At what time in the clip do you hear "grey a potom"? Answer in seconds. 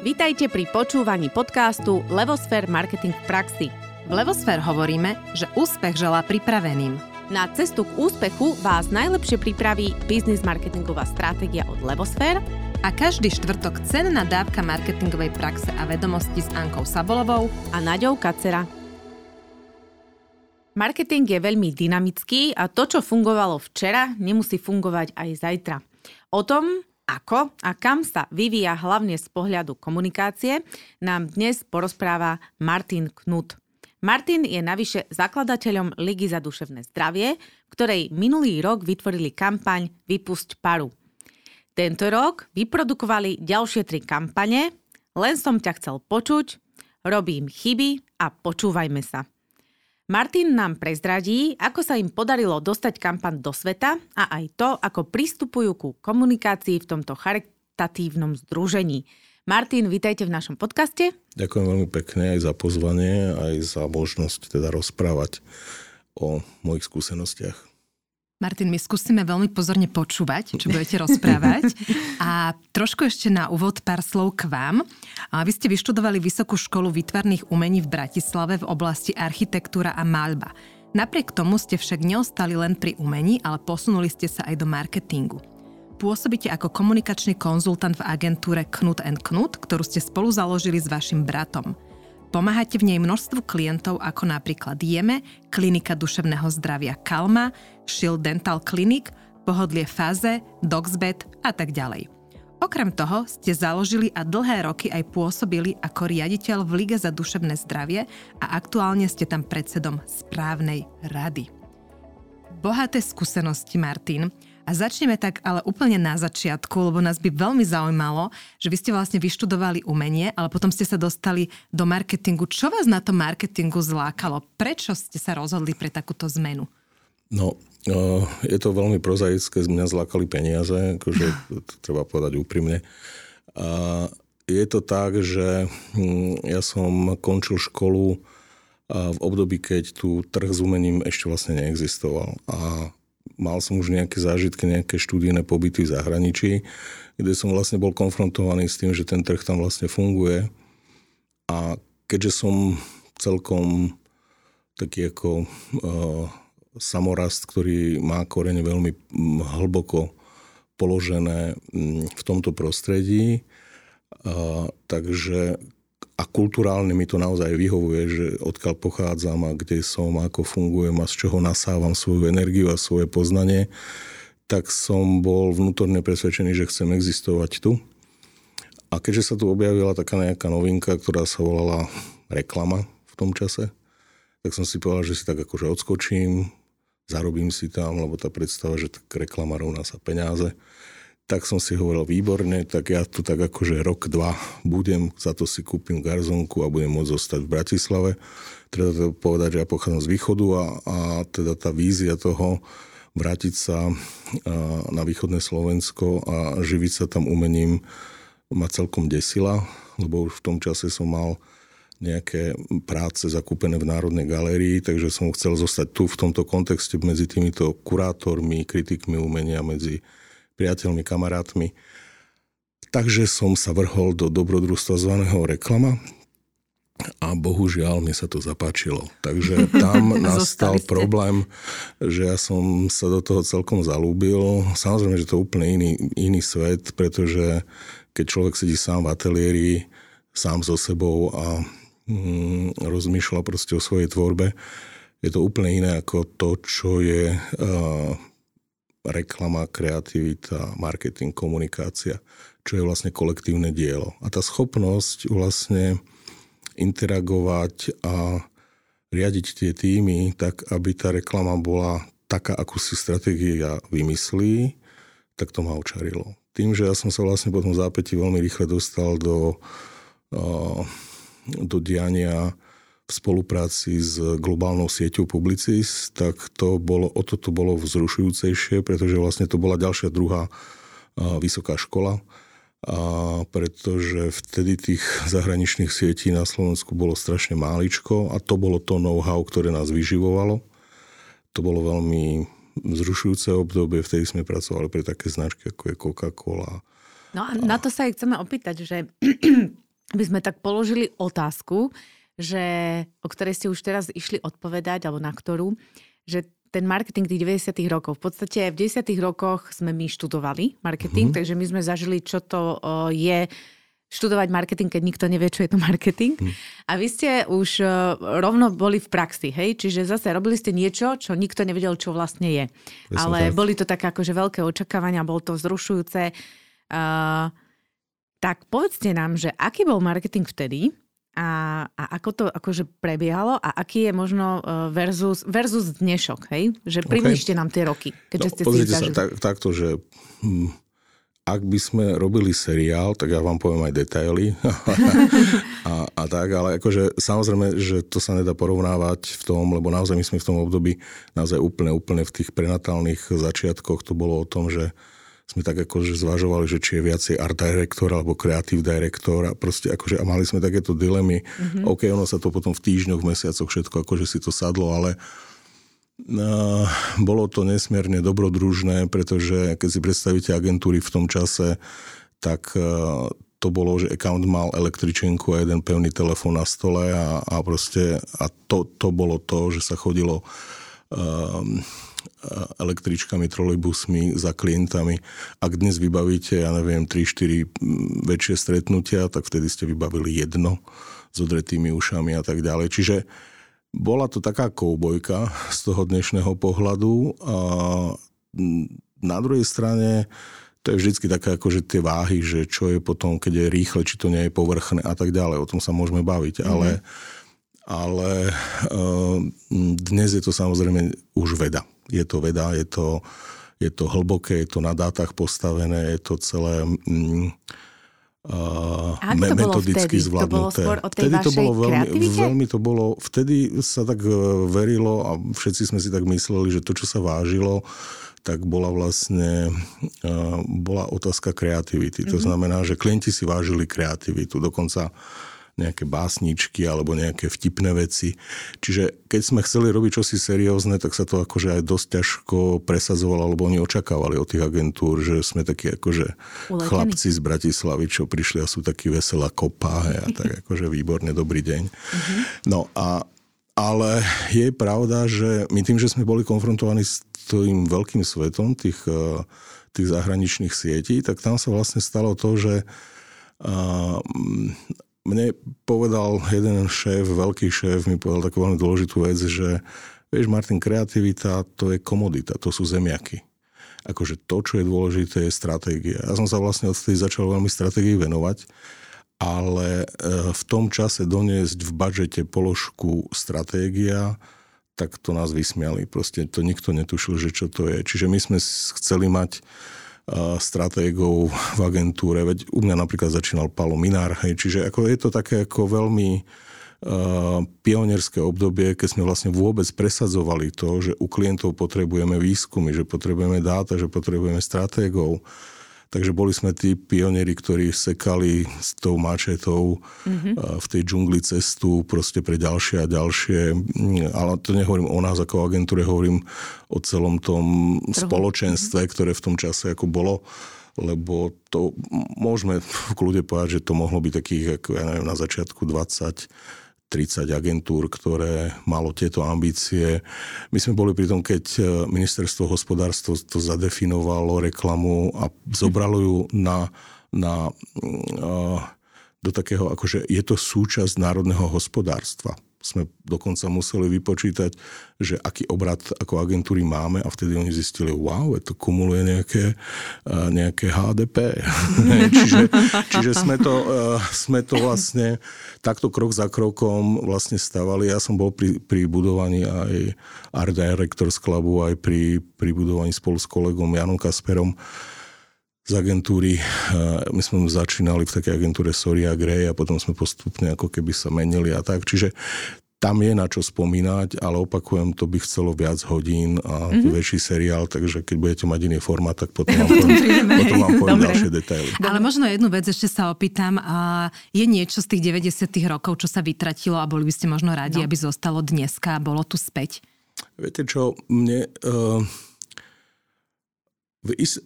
569.34-569.98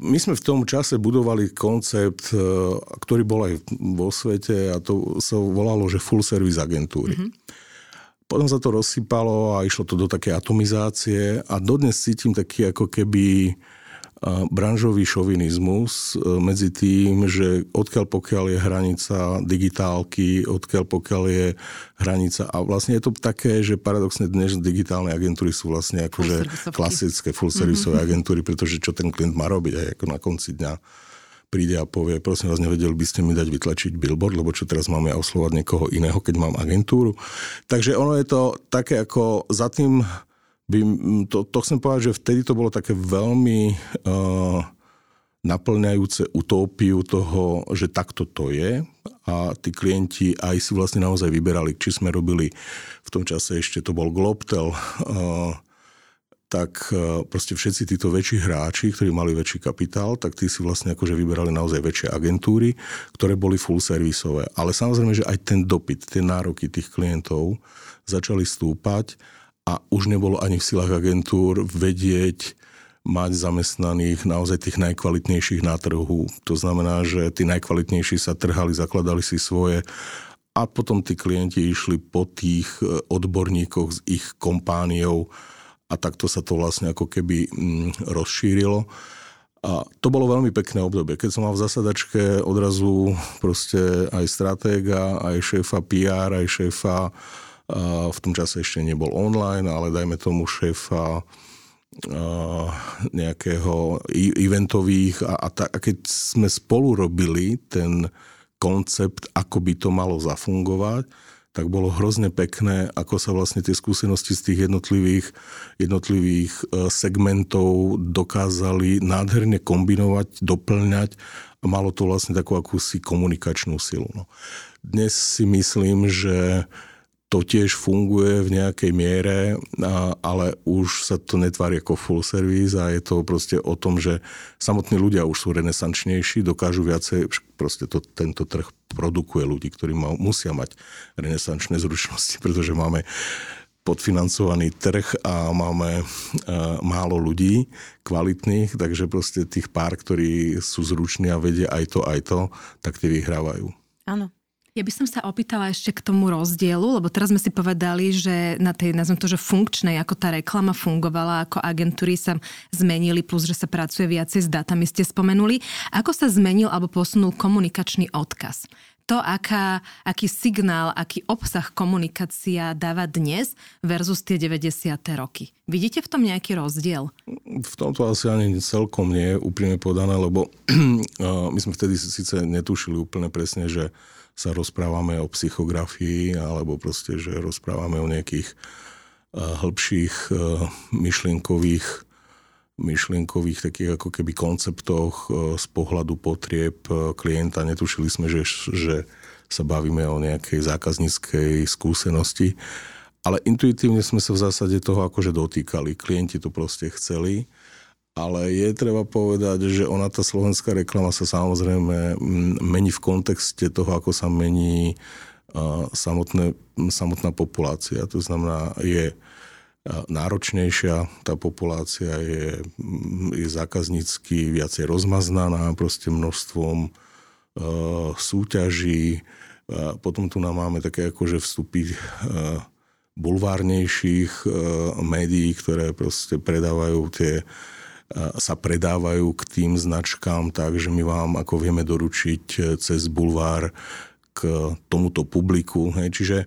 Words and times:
My 0.02 0.18
sme 0.18 0.34
v 0.34 0.42
tom 0.42 0.66
čase 0.66 0.98
budovali 0.98 1.54
koncept, 1.54 2.34
e, 2.34 2.42
ktorý 2.74 3.22
bol 3.22 3.46
aj 3.46 3.54
vo 3.94 4.10
svete 4.10 4.74
a 4.74 4.82
to 4.82 5.22
sa 5.22 5.38
volalo, 5.38 5.86
že 5.86 6.02
full 6.02 6.26
service 6.26 6.58
agentúry. 6.58 7.14
Mm-hmm. 7.14 7.30
Potom 8.26 8.50
sa 8.50 8.58
to 8.58 8.74
rozsypalo 8.74 9.54
a 9.54 9.62
išlo 9.62 9.86
to 9.86 9.94
do 9.94 10.10
také 10.10 10.34
atomizácie 10.34 11.38
a 11.46 11.54
dodnes 11.62 12.02
cítim 12.02 12.34
taký 12.34 12.74
ako 12.74 12.90
keby 12.90 13.54
branžový 14.48 15.04
šovinizmus 15.04 16.16
e, 16.16 16.40
medzi 16.40 16.72
tým, 16.72 17.28
že 17.28 17.68
odkiaľ 17.76 18.04
pokiaľ 18.08 18.44
je 18.56 18.58
hranica 18.58 19.18
digitálky, 19.44 20.48
odkiaľ 20.48 20.84
pokiaľ 20.88 21.22
je 21.28 21.46
hranica 22.00 22.48
a 22.48 22.56
vlastne 22.64 22.96
je 22.96 23.04
to 23.04 23.12
také, 23.12 23.60
že 23.60 23.76
paradoxne 23.76 24.24
dnes 24.26 24.56
digitálne 24.56 25.12
agentúry 25.12 25.52
sú 25.52 25.68
vlastne 25.72 26.08
akože 26.08 26.70
klasické 26.72 27.36
full 27.36 27.52
serviceové 27.52 28.00
mm-hmm. 28.00 28.08
agentúry, 28.08 28.40
pretože 28.40 28.80
čo 28.80 28.96
ten 28.96 29.12
klient 29.12 29.36
má 29.36 29.44
robiť 29.44 29.74
aj 29.76 29.86
ako 29.98 30.04
na 30.08 30.18
konci 30.18 30.56
dňa 30.56 30.72
príde 31.52 31.78
a 31.78 31.86
povie, 31.86 32.18
prosím 32.18 32.50
vás, 32.50 32.58
nevedeli 32.58 32.90
by 32.90 33.06
ste 33.06 33.22
mi 33.22 33.30
dať 33.30 33.46
vytlačiť 33.46 33.92
billboard, 33.94 34.34
lebo 34.34 34.50
čo 34.50 34.66
teraz 34.66 34.90
máme 34.90 35.14
oslovať 35.14 35.62
niekoho 35.62 35.86
iného, 35.94 36.18
keď 36.18 36.34
mám 36.34 36.58
agentúru. 36.58 37.14
Takže 37.70 37.94
ono 37.94 38.18
je 38.18 38.26
to 38.26 38.58
také 38.74 38.98
ako 38.98 39.46
za 39.46 39.70
tým 39.70 40.02
by, 40.64 40.78
to, 41.28 41.44
to 41.44 41.58
chcem 41.60 41.78
povedať, 41.80 42.12
že 42.12 42.18
vtedy 42.20 42.40
to 42.40 42.56
bolo 42.56 42.72
také 42.72 42.96
veľmi 42.96 43.76
uh, 44.08 44.64
naplňajúce 45.44 46.32
utópiu 46.32 47.04
toho, 47.04 47.68
že 47.76 47.92
takto 47.92 48.24
to 48.24 48.48
je 48.48 48.80
a 49.28 49.52
tí 49.60 49.70
klienti 49.72 50.32
aj 50.40 50.56
si 50.56 50.72
vlastne 50.72 51.04
naozaj 51.04 51.28
vyberali, 51.28 51.76
či 51.76 52.00
sme 52.00 52.08
robili 52.08 52.48
v 53.04 53.08
tom 53.12 53.28
čase 53.28 53.60
ešte 53.60 53.84
to 53.84 53.92
bol 53.92 54.08
Globtel, 54.08 54.72
uh, 54.72 55.52
tak 56.48 56.88
uh, 56.96 57.28
proste 57.28 57.52
všetci 57.52 57.84
títo 57.92 58.08
väčší 58.08 58.40
hráči, 58.40 58.88
ktorí 58.88 59.12
mali 59.12 59.36
väčší 59.36 59.60
kapitál, 59.60 60.16
tak 60.16 60.32
tí 60.32 60.48
si 60.48 60.64
vlastne 60.64 60.96
akože 60.96 61.12
vyberali 61.12 61.52
naozaj 61.52 61.84
väčšie 61.84 62.08
agentúry, 62.08 62.72
ktoré 63.12 63.36
boli 63.36 63.60
full 63.60 63.84
servisové. 63.84 64.48
Ale 64.56 64.72
samozrejme, 64.72 65.12
že 65.12 65.28
aj 65.28 65.44
ten 65.44 65.60
dopyt, 65.68 66.08
tie 66.08 66.24
nároky 66.24 66.72
tých 66.72 66.88
klientov 66.88 67.60
začali 68.08 68.48
stúpať 68.48 69.20
a 69.64 69.80
už 69.88 70.12
nebolo 70.12 70.40
ani 70.44 70.60
v 70.60 70.66
silách 70.66 70.92
agentúr 71.00 71.64
vedieť 71.64 72.56
mať 73.04 73.36
zamestnaných 73.36 74.24
naozaj 74.24 74.64
tých 74.64 74.80
najkvalitnejších 74.80 75.60
na 75.60 75.76
trhu. 75.76 76.24
To 76.48 76.54
znamená, 76.56 77.04
že 77.04 77.28
tí 77.32 77.44
najkvalitnejší 77.44 78.16
sa 78.16 78.32
trhali, 78.32 78.72
zakladali 78.72 79.20
si 79.20 79.36
svoje 79.36 79.84
a 80.56 80.64
potom 80.64 81.04
tí 81.04 81.12
klienti 81.12 81.68
išli 81.68 82.00
po 82.00 82.24
tých 82.24 82.80
e, 82.80 83.04
odborníkoch 83.12 83.90
z 83.90 83.98
ich 84.08 84.24
kompániou 84.40 85.28
a 85.90 85.94
takto 86.00 86.30
sa 86.30 86.40
to 86.40 86.56
vlastne 86.56 86.96
ako 86.96 87.10
keby 87.10 87.50
mm, 87.52 88.08
rozšírilo. 88.08 88.88
A 89.64 89.84
to 90.00 90.08
bolo 90.12 90.28
veľmi 90.28 90.52
pekné 90.52 90.84
obdobie. 90.84 91.16
Keď 91.16 91.28
som 91.32 91.44
mal 91.44 91.56
v 91.56 91.64
zasadačke 91.64 92.44
odrazu 92.44 93.16
proste 93.40 94.08
aj 94.12 94.24
stratéga, 94.28 95.20
aj 95.24 95.40
šéfa 95.40 95.80
PR, 95.84 96.30
aj 96.36 96.46
šéfa 96.48 97.12
v 98.10 98.18
tom 98.20 98.32
čase 98.36 98.60
ešte 98.60 98.84
nebol 98.84 99.08
online, 99.12 99.68
ale 99.68 99.88
dajme 99.88 100.20
tomu 100.20 100.44
šéfa 100.44 101.24
nejakého 103.14 104.02
eventových 104.34 105.22
a, 105.22 105.46
a, 105.46 105.48
ta, 105.48 105.70
a 105.70 105.78
keď 105.78 106.02
sme 106.10 106.50
spolu 106.50 106.98
robili 106.98 107.54
ten 107.70 108.10
koncept, 108.58 109.30
ako 109.36 109.62
by 109.62 109.72
to 109.78 109.88
malo 109.94 110.18
zafungovať, 110.18 111.06
tak 111.54 111.70
bolo 111.70 111.86
hrozne 111.86 112.34
pekné, 112.34 112.90
ako 112.98 113.14
sa 113.14 113.30
vlastne 113.30 113.62
tie 113.62 113.78
skúsenosti 113.78 114.34
z 114.34 114.42
tých 114.42 114.58
jednotlivých, 114.66 115.30
jednotlivých 115.78 116.50
e, 116.50 116.90
segmentov 116.90 117.94
dokázali 118.02 118.98
nádherne 118.98 119.62
kombinovať, 119.62 120.42
doplňať 120.42 121.14
a 121.62 121.64
malo 121.70 121.94
to 121.94 122.10
vlastne 122.10 122.34
takú 122.34 122.58
akúsi 122.58 122.98
komunikačnú 122.98 123.78
silu. 123.78 124.10
No. 124.18 124.26
Dnes 124.82 125.14
si 125.14 125.46
myslím, 125.46 126.10
že 126.10 126.66
to 127.32 127.42
tiež 127.42 127.74
funguje 127.74 128.46
v 128.46 128.62
nejakej 128.62 128.92
miere, 128.94 129.58
ale 130.22 130.54
už 130.62 131.02
sa 131.02 131.16
to 131.18 131.34
netvári 131.34 131.82
ako 131.82 131.98
full 131.98 132.22
service 132.22 132.78
a 132.78 132.94
je 132.94 133.02
to 133.02 133.26
proste 133.26 133.58
o 133.58 133.74
tom, 133.74 133.98
že 133.98 134.22
samotní 134.62 135.00
ľudia 135.00 135.26
už 135.26 135.34
sú 135.34 135.48
renesančnejší, 135.50 136.46
dokážu 136.46 136.86
viacej, 136.86 137.26
proste 137.58 137.90
to, 137.90 137.98
tento 137.98 138.46
trh 138.46 138.70
produkuje 138.92 139.42
ľudí, 139.42 139.74
ktorí 139.74 139.96
ma, 139.96 140.14
musia 140.14 140.54
mať 140.54 140.78
renesančné 141.18 141.80
zručnosti, 141.82 142.38
pretože 142.44 142.70
máme 142.70 143.02
podfinancovaný 143.84 144.72
trh 144.72 145.20
a 145.28 145.52
máme 145.52 146.00
uh, 146.00 146.80
málo 146.80 147.20
ľudí 147.20 147.68
kvalitných, 148.00 148.80
takže 148.80 149.12
proste 149.12 149.44
tých 149.44 149.68
pár, 149.68 149.92
ktorí 149.92 150.56
sú 150.64 150.80
zruční 150.80 151.28
a 151.28 151.36
vedia 151.36 151.68
aj 151.68 151.84
to, 151.92 152.00
aj 152.00 152.20
to, 152.24 152.40
tak 152.80 152.96
tie 152.96 153.12
vyhrávajú. 153.12 153.68
Áno. 154.08 154.32
Ja 154.74 154.82
by 154.82 154.90
som 154.90 155.06
sa 155.06 155.22
opýtala 155.22 155.70
ešte 155.70 155.94
k 155.94 156.02
tomu 156.02 156.34
rozdielu, 156.34 156.98
lebo 156.98 157.06
teraz 157.06 157.30
sme 157.30 157.38
si 157.38 157.46
povedali, 157.46 158.10
že 158.10 158.58
na 158.58 158.74
tej, 158.74 158.90
nazvem 158.90 159.14
to, 159.14 159.30
že 159.30 159.38
funkčnej, 159.38 160.02
ako 160.02 160.18
tá 160.18 160.34
reklama 160.34 160.74
fungovala, 160.74 161.46
ako 161.46 161.62
agentúry 161.62 162.18
sa 162.18 162.42
zmenili, 162.74 163.22
plus, 163.22 163.46
že 163.46 163.54
sa 163.54 163.70
pracuje 163.70 164.10
viacej 164.10 164.42
s 164.42 164.48
datami, 164.50 164.82
ste 164.82 165.06
spomenuli. 165.06 165.62
Ako 165.94 166.10
sa 166.10 166.26
zmenil 166.26 166.66
alebo 166.66 166.90
posunul 166.90 167.30
komunikačný 167.30 168.10
odkaz? 168.10 168.66
to, 169.04 169.20
aká, 169.20 169.84
aký 170.00 170.24
signál, 170.32 170.88
aký 170.96 171.20
obsah 171.28 171.68
komunikácia 171.76 172.72
dáva 172.72 173.04
dnes 173.04 173.52
versus 173.84 174.24
tie 174.24 174.40
90. 174.40 174.96
roky. 175.20 175.52
Vidíte 175.68 176.00
v 176.00 176.08
tom 176.08 176.24
nejaký 176.24 176.56
rozdiel? 176.56 177.12
V 177.44 177.74
tomto 177.76 178.08
asi 178.08 178.32
ani 178.32 178.56
celkom 178.64 179.12
nie 179.12 179.36
úplne 179.36 179.76
podané, 179.76 180.16
lebo 180.16 180.48
my 181.52 181.60
sme 181.60 181.76
vtedy 181.76 182.00
síce 182.00 182.48
netušili 182.48 182.96
úplne 182.96 183.28
presne, 183.28 183.68
že 183.68 183.92
sa 184.34 184.50
rozprávame 184.50 185.22
o 185.22 185.30
psychografii 185.30 186.34
alebo 186.34 186.74
proste, 186.78 187.16
že 187.18 187.38
rozprávame 187.38 188.02
o 188.02 188.10
nejakých 188.10 188.50
uh, 188.50 189.62
hĺbších 189.62 190.34
uh, 190.34 190.66
myšlienkových 190.90 192.06
myšlienkových 192.74 193.70
takých 193.70 193.90
ako 193.94 194.10
keby 194.10 194.34
konceptoch 194.34 195.30
uh, 195.30 195.54
z 195.54 195.66
pohľadu 195.70 196.18
potrieb 196.18 196.82
klienta. 197.14 197.62
Netušili 197.62 198.10
sme, 198.10 198.26
že, 198.26 198.42
že 198.74 199.06
sa 199.46 199.62
bavíme 199.62 200.02
o 200.10 200.18
nejakej 200.18 200.66
zákazníckej 200.66 201.70
skúsenosti, 201.70 202.58
ale 203.22 203.38
intuitívne 203.46 204.02
sme 204.02 204.18
sa 204.18 204.34
v 204.34 204.42
zásade 204.42 204.82
toho 204.82 205.06
akože 205.06 205.30
dotýkali. 205.30 205.94
Klienti 205.94 206.42
to 206.42 206.50
proste 206.50 206.90
chceli 206.92 207.46
ale 208.14 208.54
je 208.54 208.70
treba 208.78 209.02
povedať, 209.02 209.66
že 209.66 209.84
ona, 209.90 210.06
tá 210.06 210.22
slovenská 210.22 210.70
reklama 210.70 211.10
sa 211.10 211.26
samozrejme 211.26 212.14
mení 212.62 212.94
v 212.94 213.02
kontexte 213.02 213.66
toho, 213.74 213.90
ako 213.90 214.14
sa 214.14 214.30
mení 214.30 214.94
samotné, 215.90 216.54
samotná 216.94 217.34
populácia. 217.34 218.06
To 218.06 218.18
znamená, 218.22 218.74
je 218.78 219.14
náročnejšia, 219.84 221.10
tá 221.28 221.36
populácia 221.36 222.16
je, 222.22 222.64
je 223.36 223.48
zákaznícky 223.50 224.48
viacej 224.48 224.88
rozmaznaná 224.88 225.76
proste 225.76 226.08
množstvom 226.08 226.88
uh, 226.88 228.10
súťaží. 228.16 229.20
Uh, 229.68 229.92
potom 230.00 230.32
tu 230.32 230.40
nám 230.40 230.56
máme 230.56 230.80
také 230.80 231.12
akože 231.12 231.36
vstupy 231.36 231.92
uh, 231.92 232.64
bulvárnejších 233.14 234.42
médií, 234.98 235.54
ktoré 235.54 235.94
proste 235.94 236.34
predávajú 236.34 237.00
tie 237.14 237.46
sa 238.12 238.54
predávajú 238.54 239.32
k 239.32 239.42
tým 239.48 239.72
značkám 239.80 240.52
tak, 240.52 240.76
že 240.76 240.92
my 240.92 241.02
vám 241.02 241.30
ako 241.40 241.56
vieme 241.56 241.82
doručiť 241.82 242.44
e, 242.60 242.60
cez 242.76 243.08
bulvár 243.08 243.72
k 244.36 244.74
tomuto 244.92 245.24
publiku. 245.24 245.88
Hej. 245.94 246.08
Čiže 246.20 246.38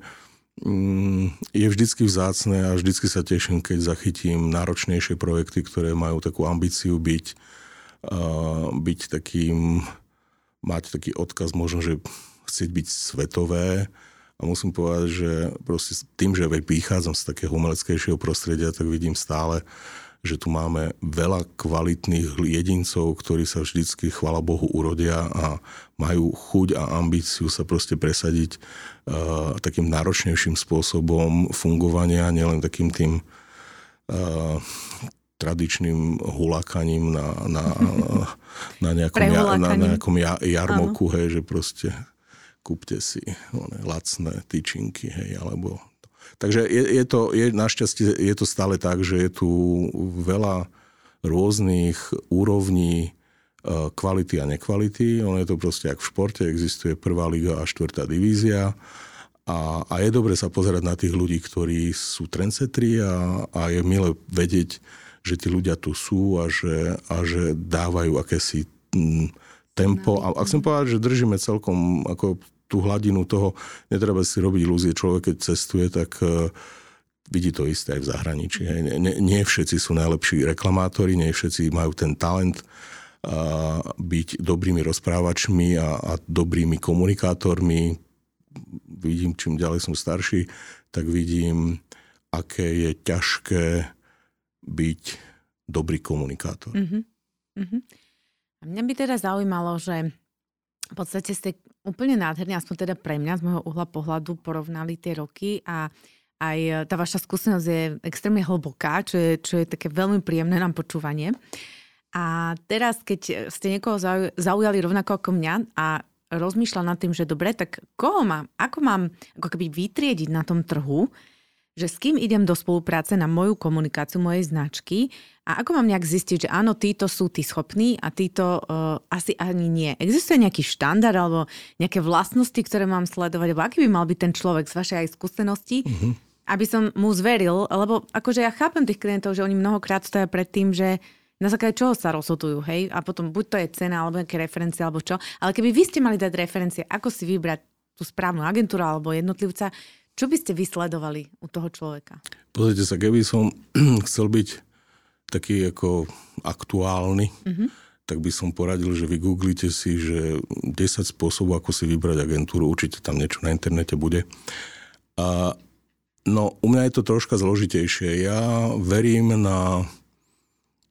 mm, 0.61 1.33
je 1.57 1.67
vždycky 1.67 2.05
vzácne 2.05 2.71
a 2.71 2.77
vždycky 2.77 3.09
sa 3.09 3.25
teším, 3.25 3.65
keď 3.65 3.83
zachytím 3.83 4.53
náročnejšie 4.53 5.17
projekty, 5.17 5.65
ktoré 5.65 5.97
majú 5.97 6.21
takú 6.21 6.45
ambíciu 6.45 6.99
byť, 6.99 7.25
byť 8.75 8.99
takým, 9.07 9.87
mať 10.61 10.83
taký 10.93 11.11
odkaz 11.15 11.55
možno, 11.55 11.79
že 11.79 12.03
chcieť 12.47 12.69
byť 12.69 12.87
svetové, 12.87 13.87
a 14.37 14.45
musím 14.45 14.69
povedať, 14.69 15.07
že 15.09 15.31
proste 15.65 16.05
tým, 16.13 16.37
že 16.37 16.45
vychádzam 16.45 17.17
z 17.17 17.25
takého 17.25 17.57
umeleckejšieho 17.57 18.21
prostredia, 18.21 18.69
tak 18.69 18.85
vidím 18.85 19.17
stále 19.17 19.65
že 20.25 20.35
tu 20.37 20.49
máme 20.49 20.97
veľa 20.99 21.45
kvalitných 21.55 22.37
jedincov, 22.41 23.17
ktorí 23.21 23.45
sa 23.45 23.61
vždycky, 23.63 24.09
chvala 24.09 24.41
Bohu, 24.41 24.65
urodia 24.73 25.29
a 25.29 25.61
majú 25.97 26.33
chuť 26.33 26.77
a 26.77 26.97
ambíciu 26.99 27.47
sa 27.49 27.63
proste 27.63 27.95
presadiť 27.97 28.57
uh, 28.57 29.57
takým 29.61 29.89
náročnejším 29.89 30.57
spôsobom 30.57 31.53
fungovania, 31.53 32.33
nielen 32.33 32.61
takým 32.61 32.89
tým 32.89 33.21
uh, 33.21 34.57
tradičným 35.37 36.17
hulákaním 36.21 37.13
na, 37.13 37.27
na, 37.45 37.63
na, 38.83 38.91
nejakom, 38.93 39.27
ja, 39.29 39.41
na 39.57 39.73
nejakom 39.77 40.15
ja, 40.17 40.33
jarmoku, 40.41 41.13
hej, 41.13 41.39
že 41.39 41.41
proste 41.45 41.89
kúpte 42.65 42.99
si 42.99 43.23
one, 43.55 43.79
lacné 43.85 44.43
tyčinky, 44.49 45.07
hej, 45.07 45.39
alebo 45.39 45.79
Takže 46.37 46.67
je, 46.67 46.83
je 46.99 47.03
to, 47.07 47.31
je, 47.31 47.55
našťastie 47.55 48.11
je 48.13 48.35
to 48.35 48.45
stále 48.45 48.75
tak, 48.75 49.01
že 49.01 49.17
je 49.17 49.29
tu 49.31 49.49
veľa 50.21 50.67
rôznych 51.25 51.97
úrovní 52.29 53.09
e, 53.09 53.09
kvality 53.95 54.43
a 54.43 54.45
nekvality. 54.45 55.23
Ono 55.23 55.39
je 55.41 55.47
to 55.47 55.55
proste 55.57 55.89
ako 55.89 56.01
v 56.03 56.09
športe, 56.11 56.41
existuje 56.45 56.93
prvá 56.93 57.25
liga 57.31 57.57
a 57.57 57.65
štvrtá 57.65 58.05
divízia. 58.05 58.77
A, 59.47 59.87
a 59.87 59.95
je 60.03 60.11
dobre 60.11 60.35
sa 60.35 60.51
pozerať 60.51 60.83
na 60.83 60.99
tých 60.99 61.15
ľudí, 61.15 61.39
ktorí 61.39 61.95
sú 61.95 62.27
trendsetri 62.27 62.99
a, 62.99 63.47
a 63.55 63.71
je 63.71 63.79
milé 63.79 64.11
vedieť, 64.27 64.83
že 65.23 65.39
tí 65.39 65.47
ľudia 65.47 65.79
tu 65.79 65.95
sú 65.95 66.43
a 66.43 66.51
že, 66.51 66.99
a 67.07 67.23
že 67.23 67.55
dávajú 67.55 68.19
akési 68.19 68.67
mm, 68.91 69.31
tempo. 69.71 70.19
A 70.19 70.35
ak 70.35 70.51
som 70.51 70.59
povedal, 70.59 70.99
že 70.99 71.03
držíme 71.03 71.39
celkom 71.39 72.03
ako 72.07 72.41
tú 72.67 72.83
hladinu 72.83 73.23
toho, 73.23 73.55
netreba 73.87 74.21
si 74.27 74.43
robiť 74.43 74.61
ilúzie, 74.63 74.91
človek 74.91 75.31
keď 75.31 75.35
cestuje, 75.39 75.87
tak 75.87 76.19
uh, 76.19 76.51
vidí 77.31 77.51
to 77.51 77.67
isté 77.67 77.95
aj 77.95 78.01
v 78.03 78.09
zahraničí. 78.11 78.61
Nie, 78.63 79.15
nie 79.19 79.41
všetci 79.43 79.79
sú 79.79 79.95
najlepší 79.95 80.43
reklamátori, 80.47 81.15
nie 81.15 81.31
všetci 81.31 81.71
majú 81.71 81.95
ten 81.95 82.15
talent 82.19 82.59
uh, 82.59 83.79
byť 83.95 84.43
dobrými 84.43 84.83
rozprávačmi 84.83 85.79
a, 85.79 85.95
a 85.95 86.13
dobrými 86.27 86.79
komunikátormi. 86.79 87.95
Vidím, 88.99 89.35
čím 89.35 89.55
ďalej 89.55 89.79
som 89.87 89.95
starší, 89.95 90.47
tak 90.91 91.07
vidím, 91.07 91.79
aké 92.31 92.67
je 92.67 92.91
ťažké 92.95 93.65
byť 94.67 95.03
dobrý 95.67 95.99
komunikátor. 95.99 96.73
Uh-huh. 96.75 97.03
Uh-huh. 97.59 97.81
A 98.59 98.63
mňa 98.65 98.83
by 98.83 98.93
teda 98.95 99.15
zaujímalo, 99.19 99.77
že 99.77 100.11
v 100.87 100.95
podstate 100.95 101.31
ste 101.35 101.49
úplne 101.87 102.19
nádherne, 102.19 102.59
aspoň 102.59 102.75
teda 102.83 102.95
pre 102.99 103.15
mňa 103.15 103.39
z 103.39 103.45
môjho 103.47 103.61
uhla 103.63 103.87
pohľadu 103.87 104.35
porovnali 104.43 104.99
tie 104.99 105.15
roky 105.15 105.63
a 105.63 105.87
aj 106.37 106.85
tá 106.85 106.95
vaša 106.99 107.23
skúsenosť 107.23 107.65
je 107.65 107.83
extrémne 108.05 108.45
hlboká, 108.45 109.01
čo 109.01 109.17
je, 109.17 109.31
čo 109.41 109.55
je 109.57 109.65
také 109.65 109.89
veľmi 109.89 110.21
príjemné 110.21 110.61
nám 110.61 110.77
počúvanie. 110.77 111.33
A 112.13 112.53
teraz, 112.69 113.01
keď 113.01 113.49
ste 113.49 113.73
niekoho 113.73 113.97
zaujali 114.37 114.77
rovnako 114.77 115.17
ako 115.17 115.29
mňa 115.33 115.53
a 115.73 116.05
rozmýšľal 116.29 116.85
nad 116.85 116.99
tým, 116.99 117.15
že 117.15 117.25
dobre, 117.25 117.55
tak 117.57 117.81
koho 117.97 118.21
mám, 118.21 118.51
ako 118.59 118.77
mám 118.83 119.01
ako 119.39 119.47
keby 119.57 119.71
vytriediť 119.71 120.29
na 120.29 120.43
tom 120.43 120.61
trhu, 120.61 121.09
že 121.77 121.87
s 121.89 121.97
kým 122.01 122.17
idem 122.17 122.45
do 122.45 122.57
spolupráce 122.57 123.13
na 123.17 123.29
moju 123.29 123.53
komunikáciu, 123.53 124.17
mojej 124.17 124.45
značky 124.49 125.13
a 125.47 125.63
ako 125.63 125.79
mám 125.79 125.87
nejak 125.87 126.03
zistiť, 126.03 126.37
že 126.43 126.49
áno, 126.51 126.75
títo 126.75 127.07
sú 127.07 127.31
tí 127.31 127.39
schopní 127.39 127.95
a 128.03 128.11
títo 128.11 128.59
uh, 128.59 128.99
asi 129.07 129.31
ani 129.39 129.71
nie. 129.71 129.95
Existuje 129.95 130.43
nejaký 130.43 130.59
štandard 130.59 131.15
alebo 131.15 131.47
nejaké 131.79 132.03
vlastnosti, 132.03 132.59
ktoré 132.59 132.83
mám 132.83 133.07
sledovať, 133.07 133.55
alebo 133.55 133.63
aký 133.63 133.87
by 133.87 133.89
mal 133.95 134.03
byť 134.03 134.19
ten 134.19 134.33
človek 134.35 134.67
z 134.67 134.75
vašej 134.75 134.97
aj 134.99 135.07
skúsenosti, 135.15 135.87
mm-hmm. 135.87 136.11
aby 136.51 136.65
som 136.67 136.91
mu 136.99 137.15
zveril, 137.15 137.63
lebo 137.71 138.03
akože 138.11 138.43
ja 138.43 138.51
chápem 138.51 138.83
tých 138.83 138.99
klientov, 138.99 139.39
že 139.39 139.47
oni 139.47 139.55
mnohokrát 139.55 140.03
stoja 140.03 140.27
pred 140.27 140.51
tým, 140.51 140.75
že 140.75 140.99
na 141.39 141.47
základe 141.47 141.79
čoho 141.79 141.95
sa 141.95 142.11
rozhodujú, 142.11 142.65
hej? 142.67 142.91
A 142.91 142.99
potom 142.99 143.31
buď 143.31 143.45
to 143.47 143.57
je 143.61 143.67
cena, 143.71 144.03
alebo 144.03 144.19
nejaké 144.19 144.41
referencie, 144.41 144.83
alebo 144.83 144.99
čo. 144.99 145.15
Ale 145.39 145.55
keby 145.55 145.69
vy 145.69 145.83
ste 145.87 146.03
mali 146.03 146.19
dať 146.19 146.33
referencie, 146.33 146.83
ako 146.83 147.07
si 147.07 147.23
vybrať 147.23 147.61
tú 147.95 148.03
správnu 148.03 148.43
agentúru 148.43 148.83
alebo 148.83 149.15
jednotlivca, 149.15 149.71
čo 150.17 150.25
by 150.25 150.35
ste 150.37 150.57
vysledovali 150.57 151.29
u 151.39 151.47
toho 151.47 151.69
človeka? 151.69 152.17
Pozrite 152.49 152.83
sa, 152.89 152.97
keby 152.97 153.21
som 153.21 153.53
chcel 154.09 154.33
byť 154.33 154.66
taký 155.27 155.71
ako 155.71 156.07
aktuálny, 156.43 157.27
mm-hmm. 157.27 157.69
tak 158.07 158.23
by 158.23 158.31
som 158.31 158.55
poradil, 158.55 158.95
že 158.95 159.09
vy 159.09 159.19
googlite 159.19 159.67
si, 159.67 159.99
že 159.99 160.39
10 160.63 160.73
spôsobov, 161.03 161.59
ako 161.59 161.71
si 161.75 161.83
vybrať 161.87 162.23
agentúru, 162.23 162.67
určite 162.67 163.03
tam 163.03 163.19
niečo 163.19 163.43
na 163.43 163.51
internete 163.51 163.99
bude. 163.99 164.23
A, 165.19 165.51
no, 166.23 166.55
u 166.63 166.67
mňa 166.71 166.87
je 166.87 166.93
to 166.95 167.03
troška 167.03 167.35
zložitejšie. 167.35 168.23
Ja 168.23 168.71
verím 168.79 169.35
na, 169.35 169.83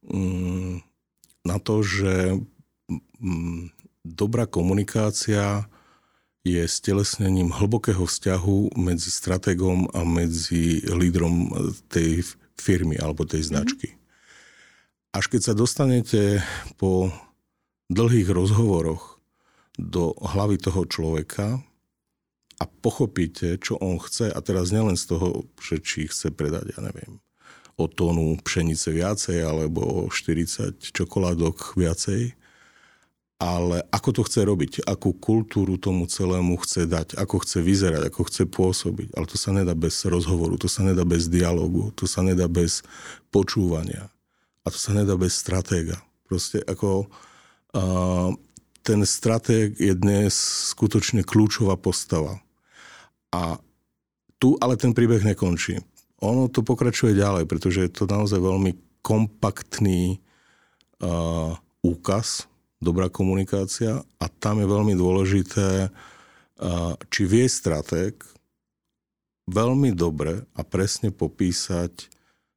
mm, 0.04 0.84
na 1.48 1.56
to, 1.56 1.80
že 1.80 2.36
mm, 3.22 3.72
dobrá 4.04 4.44
komunikácia 4.44 5.64
je 6.46 6.62
stelesnením 6.62 7.50
hlbokého 7.50 8.06
vzťahu 8.06 8.78
medzi 8.78 9.10
stratégom 9.10 9.90
a 9.90 10.06
medzi 10.06 10.78
lídrom 10.86 11.50
tej 11.90 12.22
firmy 12.54 12.94
alebo 13.02 13.26
tej 13.26 13.50
značky. 13.50 13.95
Až 15.16 15.32
keď 15.32 15.40
sa 15.48 15.54
dostanete 15.56 16.44
po 16.76 17.08
dlhých 17.88 18.28
rozhovoroch 18.28 19.16
do 19.80 20.12
hlavy 20.12 20.60
toho 20.60 20.84
človeka 20.84 21.64
a 22.60 22.64
pochopíte, 22.68 23.56
čo 23.56 23.80
on 23.80 23.96
chce, 23.96 24.28
a 24.28 24.36
teraz 24.44 24.76
nielen 24.76 24.92
z 24.92 25.16
toho, 25.16 25.48
že 25.56 25.80
či 25.80 26.04
chce 26.04 26.36
predať, 26.36 26.76
ja 26.76 26.84
neviem, 26.84 27.16
o 27.80 27.88
tónu 27.88 28.36
pšenice 28.44 28.92
viacej 28.92 29.40
alebo 29.40 30.04
o 30.04 30.12
40 30.12 30.84
čokoládok 30.84 31.80
viacej, 31.80 32.36
ale 33.40 33.88
ako 33.88 34.20
to 34.20 34.22
chce 34.28 34.40
robiť, 34.44 34.72
akú 34.84 35.16
kultúru 35.16 35.80
tomu 35.80 36.04
celému 36.04 36.60
chce 36.60 36.84
dať, 36.84 37.16
ako 37.16 37.40
chce 37.40 37.64
vyzerať, 37.64 38.12
ako 38.12 38.20
chce 38.28 38.44
pôsobiť. 38.52 39.16
Ale 39.16 39.24
to 39.24 39.40
sa 39.40 39.56
nedá 39.56 39.72
bez 39.72 39.96
rozhovoru, 40.04 40.60
to 40.60 40.68
sa 40.68 40.84
nedá 40.84 41.08
bez 41.08 41.24
dialogu, 41.32 41.88
to 41.96 42.04
sa 42.04 42.20
nedá 42.20 42.52
bez 42.52 42.84
počúvania 43.32 44.12
a 44.66 44.70
to 44.74 44.78
sa 44.78 44.90
nedá 44.90 45.14
bez 45.14 45.38
stratéga. 45.38 46.02
Proste 46.26 46.58
ako 46.66 47.06
uh, 47.06 48.34
ten 48.82 49.06
stratég 49.06 49.78
je 49.78 49.94
dnes 49.94 50.34
skutočne 50.74 51.22
kľúčová 51.22 51.78
postava. 51.78 52.42
A 53.30 53.62
tu 54.42 54.58
ale 54.58 54.74
ten 54.74 54.90
príbeh 54.90 55.22
nekončí. 55.22 55.78
Ono 56.18 56.50
to 56.50 56.66
pokračuje 56.66 57.14
ďalej, 57.14 57.46
pretože 57.46 57.86
je 57.86 57.90
to 57.94 58.10
naozaj 58.10 58.42
veľmi 58.42 58.74
kompaktný 59.06 60.18
uh, 60.98 61.54
úkaz 61.86 62.50
dobrá 62.82 63.08
komunikácia 63.08 64.02
a 64.18 64.26
tam 64.28 64.60
je 64.60 64.66
veľmi 64.68 64.94
dôležité, 64.98 65.88
či 67.12 67.22
vie 67.28 67.44
stratég 67.48 68.16
veľmi 69.46 69.94
dobre 69.94 70.42
a 70.58 70.62
presne 70.66 71.14
popísať, 71.14 72.10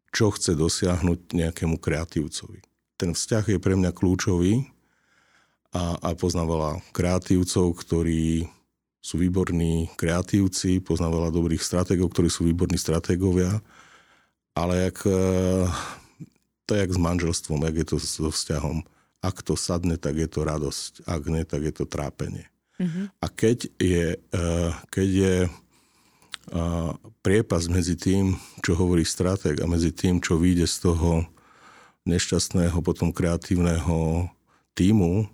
čo 0.10 0.34
chce 0.34 0.58
dosiahnuť 0.58 1.34
nejakému 1.34 1.78
kreatívcovi. 1.78 2.62
Ten 3.00 3.16
vzťah 3.16 3.56
je 3.56 3.60
pre 3.62 3.78
mňa 3.80 3.96
kľúčový 3.96 4.68
a, 5.72 5.96
a 6.02 6.10
poznám 6.18 6.48
veľa 6.50 6.72
kreatívcov, 6.92 7.66
ktorí 7.80 8.50
sú 9.00 9.16
výborní 9.16 9.88
kreatívci, 9.96 10.84
poznám 10.84 11.16
veľa 11.16 11.30
dobrých 11.32 11.64
stratégov, 11.64 12.12
ktorí 12.12 12.28
sú 12.28 12.44
výborní 12.44 12.76
stratégovia, 12.76 13.64
ale 14.52 14.92
jak, 14.92 15.08
e, 15.08 15.24
to 16.68 16.76
je 16.76 16.84
jak 16.84 16.92
s 16.92 17.00
manželstvom, 17.00 17.64
jak 17.64 17.76
je 17.80 17.86
to 17.88 17.96
so 17.96 18.28
vzťahom 18.28 18.84
ak 19.20 19.44
to 19.44 19.60
sadne, 19.60 20.00
tak 20.00 20.16
je 20.16 20.30
to 20.32 20.48
radosť. 20.48 21.04
Ak 21.04 21.28
nie, 21.28 21.44
tak 21.44 21.68
je 21.68 21.74
to 21.76 21.86
trápenie. 21.86 22.48
Mm-hmm. 22.80 23.06
A 23.20 23.26
keď 23.28 23.58
je, 23.76 24.06
uh, 24.16 24.72
keď 24.88 25.08
je 25.08 25.36
uh, 26.52 26.94
priepas 27.22 27.70
medzi 27.70 27.96
tým, 27.96 28.38
čo 28.66 28.76
hovorí 28.76 29.06
stratég 29.06 29.62
a 29.62 29.70
medzi 29.70 29.94
tým, 29.94 30.22
čo 30.22 30.38
vyjde 30.38 30.66
z 30.66 30.90
toho 30.90 31.26
nešťastného, 32.10 32.78
potom 32.82 33.14
kreatívneho 33.14 34.30
týmu, 34.74 35.30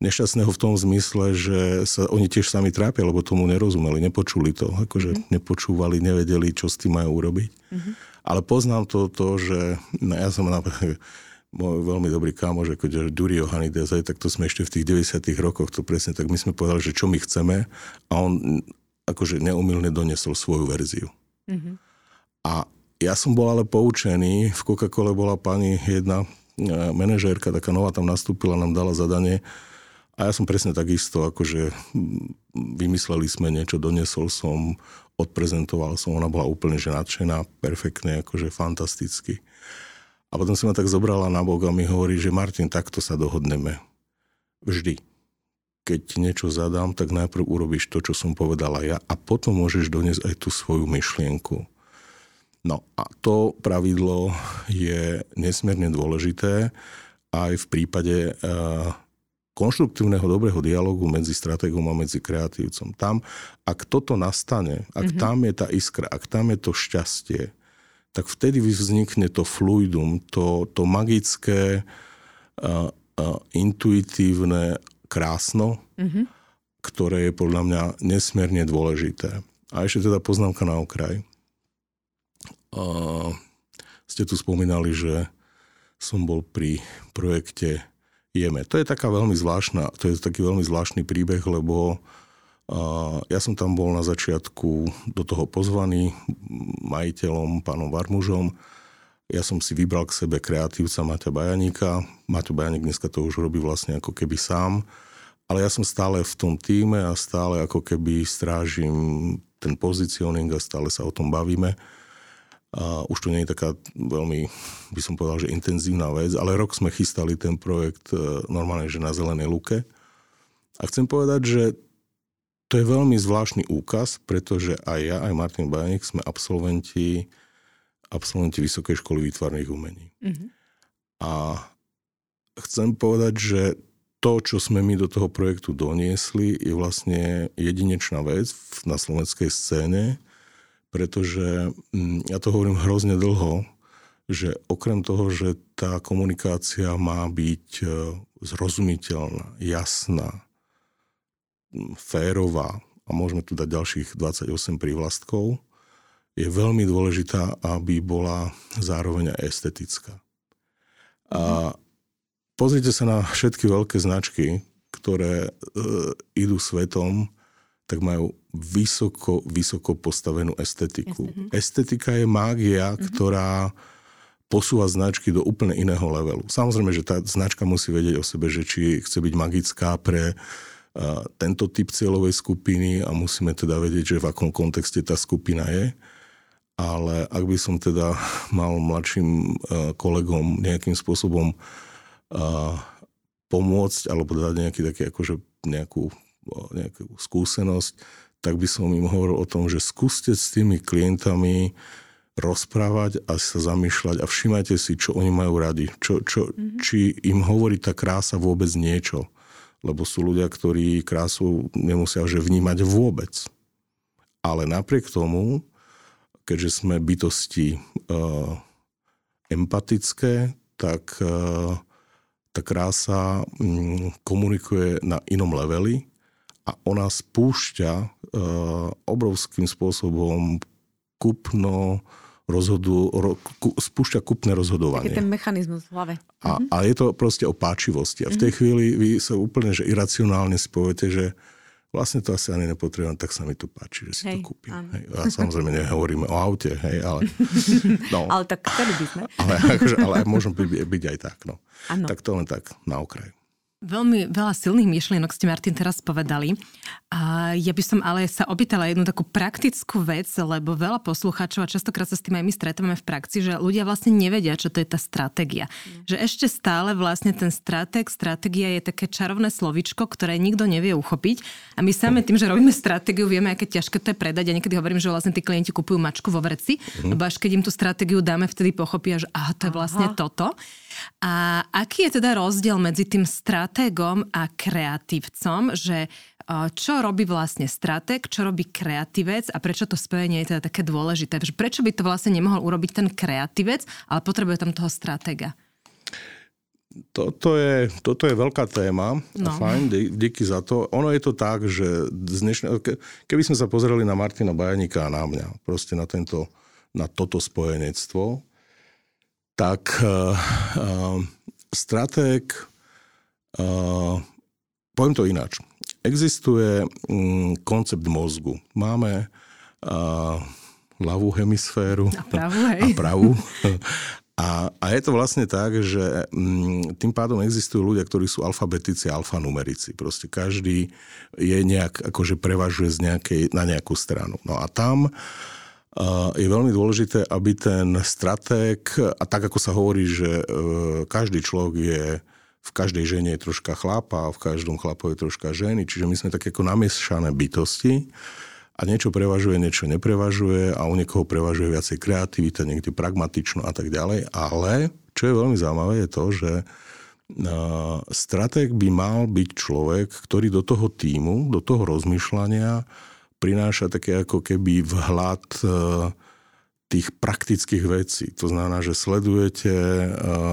nešťastného 0.00 0.50
v 0.52 0.60
tom 0.60 0.74
zmysle, 0.76 1.32
že 1.32 1.60
sa 1.88 2.04
oni 2.12 2.28
tiež 2.28 2.48
sami 2.48 2.68
trápia, 2.68 3.06
lebo 3.06 3.24
tomu 3.24 3.48
nerozumeli, 3.48 4.02
nepočuli 4.04 4.52
to, 4.52 4.68
akože 4.68 5.16
mm-hmm. 5.16 5.32
nepočúvali, 5.32 6.02
nevedeli, 6.04 6.52
čo 6.52 6.68
s 6.68 6.76
tým 6.76 7.00
majú 7.00 7.16
urobiť. 7.22 7.50
Mm-hmm. 7.50 7.92
Ale 8.26 8.40
poznám 8.42 8.84
to, 8.90 9.08
to 9.08 9.38
že 9.40 9.78
no 10.02 10.14
ja 10.18 10.28
som 10.28 10.50
napríklad 10.50 11.00
môj 11.58 11.88
veľmi 11.88 12.12
dobrý 12.12 12.36
kámoš, 12.36 12.76
ako 12.76 13.08
Durio 13.08 13.48
Hanidezaj, 13.48 14.04
tak 14.04 14.20
to 14.20 14.28
sme 14.28 14.44
ešte 14.50 14.66
v 14.66 14.72
tých 14.76 14.84
90 15.16 15.24
rokoch, 15.40 15.72
to 15.72 15.80
presne 15.80 16.12
tak 16.12 16.28
my 16.28 16.36
sme 16.36 16.52
povedali, 16.52 16.84
že 16.84 16.92
čo 16.92 17.08
my 17.08 17.16
chceme 17.16 17.64
a 18.10 18.12
on 18.12 18.60
akože 19.06 19.38
neumilne 19.38 19.88
donesol 19.94 20.34
svoju 20.34 20.66
verziu. 20.66 21.08
Mm-hmm. 21.46 21.74
A 22.46 22.66
ja 22.98 23.14
som 23.14 23.32
bol 23.32 23.48
ale 23.50 23.62
poučený, 23.62 24.50
v 24.50 24.60
Coca-Cole 24.60 25.14
bola 25.14 25.38
pani 25.38 25.78
jedna 25.84 26.22
e, 26.22 26.26
manažérka, 26.90 27.54
taká 27.54 27.70
nová 27.70 27.94
tam 27.94 28.08
nastúpila, 28.08 28.58
nám 28.58 28.74
dala 28.74 28.92
zadanie 28.92 29.44
a 30.16 30.28
ja 30.28 30.32
som 30.32 30.48
presne 30.48 30.72
takisto, 30.72 31.28
akože 31.28 31.76
vymysleli 32.56 33.28
sme 33.28 33.52
niečo, 33.52 33.76
donesol 33.76 34.32
som, 34.32 34.72
odprezentoval 35.20 36.00
som, 36.00 36.16
ona 36.16 36.28
bola 36.32 36.48
úplne 36.48 36.80
že 36.80 36.88
nadšená, 36.88 37.44
perfektne, 37.60 38.24
akože 38.24 38.48
fantasticky. 38.48 39.44
A 40.32 40.40
potom 40.40 40.56
si 40.56 40.64
ma 40.64 40.72
tak 40.72 40.88
zobrala 40.88 41.28
na 41.28 41.44
bok 41.44 41.68
a 41.68 41.70
mi 41.70 41.84
hovorí, 41.84 42.16
že 42.16 42.32
Martin, 42.32 42.72
takto 42.72 43.04
sa 43.04 43.20
dohodneme. 43.20 43.76
Vždy. 44.64 44.96
Keď 45.86 46.18
niečo 46.18 46.50
zadám, 46.50 46.98
tak 46.98 47.14
najprv 47.14 47.46
urobíš 47.46 47.86
to, 47.86 48.02
čo 48.02 48.10
som 48.10 48.34
povedala 48.34 48.82
ja 48.82 48.98
a 49.06 49.14
potom 49.14 49.62
môžeš 49.62 49.86
doniesť 49.86 50.26
aj 50.26 50.34
tú 50.42 50.50
svoju 50.50 50.82
myšlienku. 50.82 51.62
No 52.66 52.82
a 52.98 53.06
to 53.22 53.54
pravidlo 53.62 54.34
je 54.66 55.22
nesmierne 55.38 55.86
dôležité 55.94 56.74
aj 57.30 57.52
v 57.62 57.66
prípade 57.70 58.34
uh, 58.34 58.90
konštruktívneho 59.54 60.26
dobrého 60.26 60.58
dialogu 60.58 61.06
medzi 61.06 61.30
stratégom 61.30 61.86
a 61.88 61.94
medzi 61.94 62.18
kreatívcom. 62.18 62.90
Tam, 62.98 63.22
ak 63.62 63.86
toto 63.86 64.18
nastane, 64.18 64.84
ak 64.92 65.14
mm-hmm. 65.14 65.22
tam 65.22 65.36
je 65.46 65.52
tá 65.54 65.66
iskra, 65.70 66.10
ak 66.10 66.26
tam 66.26 66.50
je 66.50 66.58
to 66.58 66.72
šťastie, 66.74 67.42
tak 68.10 68.26
vtedy 68.26 68.58
vznikne 68.58 69.30
to 69.30 69.46
fluidum, 69.46 70.18
to, 70.28 70.66
to 70.74 70.82
magické, 70.82 71.86
uh, 72.60 72.90
uh, 72.90 73.38
intuitívne 73.54 74.82
krásno, 75.06 75.80
mm-hmm. 75.98 76.24
ktoré 76.82 77.30
je 77.30 77.32
podľa 77.32 77.62
mňa 77.66 77.82
nesmierne 78.02 78.62
dôležité. 78.66 79.42
A 79.74 79.86
ešte 79.86 80.06
teda 80.06 80.22
poznámka 80.22 80.62
na 80.62 80.78
okraj. 80.78 81.22
Uh, 82.70 83.34
ste 84.06 84.22
tu 84.22 84.38
spomínali, 84.38 84.94
že 84.94 85.26
som 85.96 86.28
bol 86.28 86.44
pri 86.44 86.78
projekte 87.16 87.82
Jeme. 88.36 88.68
To 88.68 88.76
je 88.76 88.84
taká 88.84 89.08
veľmi 89.08 89.32
zvláštna, 89.32 89.96
to 89.96 90.12
je 90.12 90.20
taký 90.20 90.44
veľmi 90.44 90.60
zvláštny 90.60 91.08
príbeh, 91.08 91.40
lebo 91.48 91.96
ja 93.30 93.38
som 93.38 93.54
tam 93.54 93.78
bol 93.78 93.94
na 93.94 94.02
začiatku 94.02 94.90
do 95.14 95.22
toho 95.22 95.46
pozvaný 95.46 96.10
majiteľom, 96.82 97.62
pánom 97.62 97.94
Varmužom. 97.94 98.50
Ja 99.26 99.42
som 99.42 99.58
si 99.58 99.74
vybral 99.74 100.06
k 100.06 100.14
sebe 100.14 100.38
kreatívca 100.38 101.02
Maťa 101.02 101.34
Bajaníka. 101.34 101.98
Maťo 102.30 102.54
Bajaník 102.54 102.86
dneska 102.86 103.10
to 103.10 103.26
už 103.26 103.42
robí 103.42 103.58
vlastne 103.58 103.98
ako 103.98 104.14
keby 104.14 104.38
sám. 104.38 104.86
Ale 105.50 105.66
ja 105.66 105.70
som 105.70 105.82
stále 105.82 106.22
v 106.22 106.34
tom 106.38 106.54
týme 106.54 107.02
a 107.02 107.10
stále 107.18 107.58
ako 107.66 107.82
keby 107.82 108.22
strážim 108.22 108.94
ten 109.58 109.74
pozicioning 109.74 110.46
a 110.54 110.62
stále 110.62 110.86
sa 110.94 111.02
o 111.02 111.10
tom 111.10 111.34
bavíme. 111.34 111.74
A 112.70 113.02
už 113.10 113.26
to 113.26 113.32
nie 113.34 113.42
je 113.42 113.50
taká 113.50 113.74
veľmi, 113.98 114.46
by 114.94 115.00
som 115.02 115.18
povedal, 115.18 115.42
že 115.42 115.54
intenzívna 115.54 116.06
vec, 116.14 116.38
ale 116.38 116.54
rok 116.54 116.74
sme 116.74 116.94
chystali 116.94 117.34
ten 117.34 117.58
projekt 117.58 118.14
e, 118.14 118.46
normálne, 118.46 118.86
že 118.86 119.02
na 119.02 119.10
zelenej 119.10 119.50
luke. 119.50 119.82
A 120.78 120.82
chcem 120.86 121.08
povedať, 121.08 121.40
že 121.46 121.62
to 122.70 122.78
je 122.78 122.86
veľmi 122.86 123.18
zvláštny 123.18 123.66
úkaz, 123.70 124.22
pretože 124.22 124.78
aj 124.86 125.00
ja, 125.02 125.18
aj 125.22 125.32
Martin 125.34 125.66
Bajanik 125.66 126.06
sme 126.06 126.22
absolventi, 126.22 127.26
absolventi 128.10 128.62
Vysokej 128.62 129.02
školy 129.02 129.30
výtvarných 129.30 129.68
umení. 129.70 130.06
Mm-hmm. 130.22 130.48
A 131.22 131.58
chcem 132.60 132.94
povedať, 132.96 133.34
že 133.36 133.62
to, 134.20 134.40
čo 134.40 134.56
sme 134.58 134.80
my 134.80 134.96
do 134.96 135.06
toho 135.06 135.28
projektu 135.28 135.76
doniesli, 135.76 136.56
je 136.56 136.72
vlastne 136.72 137.52
jedinečná 137.54 138.24
vec 138.24 138.50
na 138.88 138.96
slovenskej 138.96 139.52
scéne, 139.52 140.18
pretože 140.88 141.70
mm, 141.92 142.32
ja 142.32 142.40
to 142.40 142.50
hovorím 142.50 142.80
hrozne 142.80 143.14
dlho, 143.20 143.68
že 144.26 144.58
okrem 144.66 145.06
toho, 145.06 145.30
že 145.30 145.54
tá 145.78 146.02
komunikácia 146.02 146.90
má 146.98 147.22
byť 147.30 147.68
e, 147.82 147.86
zrozumiteľná, 148.42 149.54
jasná, 149.62 150.42
férová 151.94 152.82
a 153.06 153.10
môžeme 153.14 153.44
tu 153.44 153.54
dať 153.54 153.68
ďalších 153.68 154.08
28 154.18 154.82
prívlastkov, 154.82 155.60
je 156.36 156.46
veľmi 156.46 156.84
dôležitá, 156.84 157.58
aby 157.64 158.04
bola 158.04 158.52
zároveň 158.76 159.32
aj 159.32 159.40
estetická. 159.48 160.14
A 161.32 161.72
pozrite 162.54 162.92
sa 162.92 163.08
na 163.08 163.18
všetky 163.24 163.66
veľké 163.66 163.96
značky, 163.96 164.60
ktoré 164.92 165.48
e, 165.48 165.50
idú 166.36 166.60
svetom, 166.60 167.32
tak 167.88 168.04
majú 168.04 168.36
vysoko, 168.52 169.40
vysoko 169.48 169.96
postavenú 169.96 170.52
estetiku. 170.60 171.26
Jasne. 171.26 171.50
Estetika 171.54 172.10
je 172.14 172.26
mágia, 172.28 172.94
mm-hmm. 172.94 173.06
ktorá 173.14 173.72
posúva 174.46 174.86
značky 174.86 175.34
do 175.34 175.42
úplne 175.42 175.74
iného 175.74 176.06
levelu. 176.06 176.46
Samozrejme, 176.46 176.94
že 176.94 177.02
tá 177.02 177.18
značka 177.24 177.66
musí 177.66 177.90
vedieť 177.90 178.22
o 178.22 178.24
sebe, 178.26 178.46
že 178.46 178.62
či 178.62 179.02
chce 179.02 179.18
byť 179.18 179.34
magická 179.34 179.98
pre 179.98 180.38
tento 181.36 181.68
typ 181.68 181.92
cieľovej 181.92 182.32
skupiny 182.32 183.04
a 183.04 183.12
musíme 183.12 183.52
teda 183.52 183.76
vedieť, 183.76 184.16
že 184.16 184.22
v 184.22 184.28
akom 184.32 184.48
kontexte 184.48 185.04
tá 185.04 185.12
skupina 185.12 185.68
je. 185.68 185.92
Ale 186.76 187.24
ak 187.32 187.44
by 187.48 187.56
som 187.56 187.80
teda 187.80 188.12
mal 188.52 188.76
mladším 188.76 189.56
kolegom 189.96 190.60
nejakým 190.60 190.92
spôsobom 190.92 191.56
pomôcť 193.48 194.02
alebo 194.12 194.36
dať 194.36 194.54
nejaký 194.60 194.80
taký 194.84 195.02
akože 195.08 195.34
nejakú, 195.64 196.12
nejakú 196.76 197.16
skúsenosť, 197.16 197.96
tak 198.44 198.60
by 198.60 198.68
som 198.68 198.92
im 198.92 199.08
hovoril 199.08 199.40
o 199.40 199.48
tom, 199.48 199.72
že 199.72 199.80
skúste 199.80 200.36
s 200.36 200.52
tými 200.52 200.76
klientami 200.76 201.72
rozprávať 202.36 203.24
a 203.24 203.40
sa 203.40 203.58
zamýšľať 203.72 204.20
a 204.20 204.28
všímajte 204.28 204.76
si, 204.76 205.00
čo 205.00 205.16
oni 205.16 205.32
majú 205.32 205.56
radi. 205.56 205.88
Čo, 206.04 206.20
čo, 206.20 206.52
mm-hmm. 206.52 206.76
Či 206.76 207.24
im 207.24 207.40
hovorí 207.40 207.80
tá 207.80 207.96
krása 207.96 208.36
vôbec 208.36 208.68
niečo 208.76 209.24
lebo 209.86 210.02
sú 210.02 210.26
ľudia, 210.26 210.50
ktorí 210.50 211.06
krásu 211.06 211.70
nemusia 211.70 212.26
že 212.26 212.42
vnímať 212.42 212.82
vôbec. 212.82 213.46
Ale 214.42 214.66
napriek 214.66 215.06
tomu, 215.06 215.62
keďže 216.46 216.80
sme 216.80 217.02
bytosti 217.02 217.74
uh, 218.08 218.54
empatické, 219.50 220.54
tak 220.78 221.18
uh, 221.18 221.74
tá 222.54 222.60
krása 222.62 223.42
um, 223.58 224.14
komunikuje 224.22 225.02
na 225.02 225.18
inom 225.26 225.50
leveli 225.52 226.06
a 226.64 226.78
ona 226.86 227.10
spúšťa 227.10 227.92
uh, 227.98 228.88
obrovským 229.04 229.66
spôsobom 229.66 230.62
kupno, 231.18 232.00
rozhodu, 232.46 233.10
ro, 233.10 233.34
ku, 233.58 233.74
spúšťa 233.74 234.22
kupné 234.22 234.54
rozhodovanie. 234.54 235.10
Taký 235.10 235.18
ten 235.18 235.30
mechanizmus 235.30 235.90
v 235.90 235.92
hlave. 235.98 236.14
A, 236.46 236.62
mhm. 236.62 236.66
a 236.70 236.76
je 236.86 236.94
to 236.94 237.06
proste 237.10 237.42
o 237.42 237.52
páčivosti. 237.52 238.22
A 238.22 238.30
v 238.30 238.38
tej 238.38 238.50
mhm. 238.54 238.56
chvíli 238.56 238.84
vy 238.94 239.08
sa 239.18 239.34
úplne 239.34 239.74
že 239.74 239.82
iracionálne 239.82 240.54
spoviete, 240.54 241.10
že 241.10 241.26
vlastne 241.96 242.20
to 242.20 242.36
asi 242.36 242.52
ani 242.52 242.68
nepotrebujem, 242.68 243.16
tak 243.16 243.32
sa 243.32 243.48
mi 243.48 243.56
to 243.56 243.64
páči, 243.64 244.12
že 244.12 244.12
si 244.12 244.24
hej, 244.28 244.44
to 244.44 244.52
kúpim. 244.52 244.76
Hej. 244.92 245.08
A 245.16 245.32
samozrejme 245.32 245.72
nehovoríme 245.72 246.28
o 246.28 246.36
aute, 246.36 246.76
hej, 246.76 247.00
ale... 247.00 247.24
No, 248.14 248.28
ale 248.28 248.44
tak 248.44 248.60
chceli 248.68 248.92
by 249.00 249.06
sme. 249.08 249.22
Ale, 249.40 249.52
akože, 249.80 249.96
ale 250.04 250.14
môžem 250.28 250.52
byť, 250.52 250.68
byť 250.84 251.02
aj 251.16 251.18
tak, 251.24 251.38
no. 251.48 251.56
Ano. 251.88 252.04
Tak 252.04 252.20
to 252.20 252.36
len 252.36 252.44
tak 252.44 252.68
na 252.84 253.00
okraj. 253.00 253.32
Veľmi 253.84 254.32
veľa 254.32 254.56
silných 254.56 254.88
myšlienok 254.88 255.36
ste, 255.36 255.44
Martin, 255.44 255.76
teraz 255.76 256.00
povedali. 256.00 256.56
A 257.12 257.52
ja 257.60 257.76
by 257.76 257.82
som 257.84 258.00
ale 258.00 258.24
sa 258.24 258.48
opýtala 258.48 258.88
jednu 258.88 259.04
takú 259.04 259.20
praktickú 259.20 260.00
vec, 260.00 260.32
lebo 260.32 260.72
veľa 260.72 261.04
poslucháčov, 261.04 261.68
a 261.68 261.68
častokrát 261.68 262.08
sa 262.08 262.16
s 262.16 262.24
tým 262.24 262.40
aj 262.40 262.44
my 262.48 262.52
stretávame 262.56 262.96
v 262.96 263.04
praxi, 263.04 263.44
že 263.44 263.60
ľudia 263.60 263.84
vlastne 263.84 264.16
nevedia, 264.16 264.56
čo 264.56 264.72
to 264.72 264.80
je 264.80 264.88
tá 264.88 264.96
stratégia. 264.96 265.68
Mm. 265.68 266.08
Že 266.08 266.16
ešte 266.24 266.46
stále 266.48 266.96
vlastne 266.96 267.36
ten 267.36 267.52
stratég, 267.52 268.08
stratégia 268.08 268.80
je 268.80 268.88
také 268.88 269.12
čarovné 269.12 269.52
slovičko, 269.52 270.08
ktoré 270.08 270.40
nikto 270.40 270.64
nevie 270.64 270.96
uchopiť. 270.96 271.44
A 271.76 271.84
my 271.84 271.92
same 271.92 272.24
tým, 272.24 272.40
že 272.40 272.48
robíme 272.48 272.72
stratégiu, 272.72 273.28
vieme, 273.28 273.52
aké 273.52 273.68
ťažké 273.68 274.00
to 274.00 274.12
je 274.12 274.16
predať. 274.16 274.50
A 274.50 274.56
niekedy 274.56 274.72
hovorím, 274.80 275.04
že 275.04 275.12
vlastne 275.12 275.36
tí 275.36 275.44
klienti 275.44 275.76
kupujú 275.76 276.00
mačku 276.00 276.32
vo 276.32 276.40
vreci, 276.40 276.80
mm. 276.80 277.12
lebo 277.12 277.28
až 277.28 277.36
keď 277.36 277.60
im 277.60 277.62
tú 277.62 277.68
stratégiu 277.68 278.24
dáme, 278.24 278.48
vtedy 278.48 278.72
pochopia, 278.72 279.20
že 279.20 279.28
aha, 279.36 279.52
to 279.52 279.68
je 279.68 279.72
vlastne 279.76 280.08
aha. 280.08 280.16
toto. 280.16 280.56
A 281.20 281.60
aký 281.76 282.08
je 282.08 282.20
teda 282.20 282.40
rozdiel 282.40 282.80
medzi 282.80 283.04
tým 283.04 283.28
stratégom 283.66 284.30
a 284.30 284.46
kreatívcom, 284.46 285.74
že 285.74 286.06
čo 286.78 287.02
robí 287.02 287.26
vlastne 287.26 287.66
stratég, 287.66 288.30
čo 288.30 288.46
robí 288.46 288.70
kreatívec 288.70 289.50
a 289.50 289.58
prečo 289.58 289.90
to 289.90 289.98
spojenie 289.98 290.46
je 290.46 290.54
teda 290.54 290.70
také 290.70 290.86
dôležité? 290.86 291.42
Prečo 291.58 291.82
by 291.82 291.90
to 291.90 292.06
vlastne 292.06 292.30
nemohol 292.30 292.62
urobiť 292.62 292.90
ten 293.02 293.08
kreatívec, 293.10 293.82
ale 294.06 294.22
potrebuje 294.22 294.62
tam 294.62 294.70
toho 294.70 294.86
stratéga? 294.86 295.58
Toto 297.10 297.58
je, 297.58 297.90
toto 298.06 298.30
je 298.30 298.38
veľká 298.38 298.70
téma. 298.70 299.18
No. 299.34 299.50
Fajn, 299.58 299.90
díky 300.14 300.46
za 300.46 300.62
to. 300.62 300.86
Ono 300.94 301.10
je 301.10 301.20
to 301.26 301.34
tak, 301.34 301.66
že 301.66 302.06
dnešne, 302.14 302.78
keby 303.26 303.42
sme 303.42 303.58
sa 303.58 303.66
pozreli 303.66 304.06
na 304.06 304.14
Martina 304.14 304.54
Bajanika 304.54 305.10
a 305.10 305.12
na 305.12 305.26
mňa, 305.26 305.66
proste 305.66 305.98
na, 305.98 306.06
tento, 306.06 306.46
na 306.94 307.10
toto 307.10 307.42
spojenectvo, 307.42 308.38
tak 309.58 309.98
uh, 309.98 310.30
uh, 310.78 311.18
stratég, 311.74 312.54
uh, 313.60 314.20
poviem 314.96 315.14
to 315.14 315.28
ináč, 315.28 315.60
existuje 316.06 316.86
um, 317.10 317.52
koncept 317.66 318.06
mozgu. 318.06 318.56
Máme 318.72 319.28
uh, 319.84 320.38
ľavú 320.96 321.28
hemisféru 321.36 322.08
a 322.16 322.24
pravú, 322.24 322.60
hej. 322.72 322.82
a 322.82 322.86
pravú. 322.96 323.30
A, 324.36 324.68
a 324.84 324.92
je 324.92 325.00
to 325.00 325.16
vlastne 325.16 325.48
tak, 325.48 325.80
že 325.80 326.28
um, 326.28 326.92
tým 326.92 327.08
pádom 327.08 327.40
existujú 327.40 327.80
ľudia, 327.80 328.04
ktorí 328.04 328.28
sú 328.28 328.44
alfabetici 328.44 329.08
a 329.08 329.16
alfanumerici. 329.16 329.96
Proste 329.96 330.28
každý 330.28 330.92
je 331.40 331.58
nejak, 331.64 332.12
akože 332.12 332.36
prevažuje 332.36 332.92
z 332.92 332.98
nejakej, 333.00 333.42
na 333.56 333.64
nejakú 333.64 333.96
stranu. 333.96 334.36
No 334.44 334.60
a 334.60 334.68
tam 334.68 335.08
uh, 335.08 336.36
je 336.36 336.44
veľmi 336.44 336.68
dôležité, 336.68 337.24
aby 337.32 337.56
ten 337.56 337.96
stratég, 338.04 338.84
a 339.00 339.24
tak 339.24 339.48
ako 339.48 339.56
sa 339.56 339.72
hovorí, 339.72 340.04
že 340.04 340.44
každý 341.08 341.40
človek 341.40 341.74
je 341.80 342.04
v 342.66 342.70
každej 342.74 343.06
žene 343.06 343.30
je 343.38 343.46
troška 343.46 343.78
chlapa 343.78 344.26
a 344.26 344.34
v 344.34 344.42
každom 344.42 344.74
chlapovi 344.74 345.14
je 345.14 345.22
troška 345.22 345.54
ženy, 345.54 345.86
čiže 345.86 346.10
my 346.10 346.18
sme 346.18 346.34
také 346.34 346.50
ako 346.50 346.66
namiešané 346.66 347.30
bytosti 347.30 348.10
a 348.76 348.84
niečo 348.84 349.14
prevažuje, 349.14 349.62
niečo 349.62 349.86
neprevažuje 349.86 350.74
a 350.74 350.82
u 350.90 350.94
niekoho 350.98 351.22
prevažuje 351.22 351.70
viacej 351.70 352.02
kreativita, 352.02 352.66
niekde 352.66 352.90
pragmatično 352.90 353.62
a 353.62 353.70
tak 353.70 353.88
ďalej. 353.88 354.28
Ale 354.34 354.90
čo 355.14 355.22
je 355.30 355.38
veľmi 355.38 355.56
zaujímavé 355.56 356.04
je 356.04 356.08
to, 356.10 356.24
že 356.34 356.52
stratég 358.12 358.70
by 358.70 358.88
mal 358.92 359.26
byť 359.26 359.48
človek, 359.58 360.08
ktorý 360.14 360.46
do 360.50 360.62
toho 360.62 360.86
týmu, 360.86 361.50
do 361.50 361.58
toho 361.58 361.82
rozmýšľania 361.82 362.86
prináša 363.42 363.90
také 363.90 364.22
ako 364.22 364.40
keby 364.40 364.80
vhľad 364.86 365.44
e, 365.60 365.66
tých 366.86 367.10
praktických 367.18 367.84
vecí. 367.86 368.30
To 368.38 368.46
znamená, 368.46 368.78
že 368.78 368.94
sledujete, 368.94 369.70
e, 369.70 370.08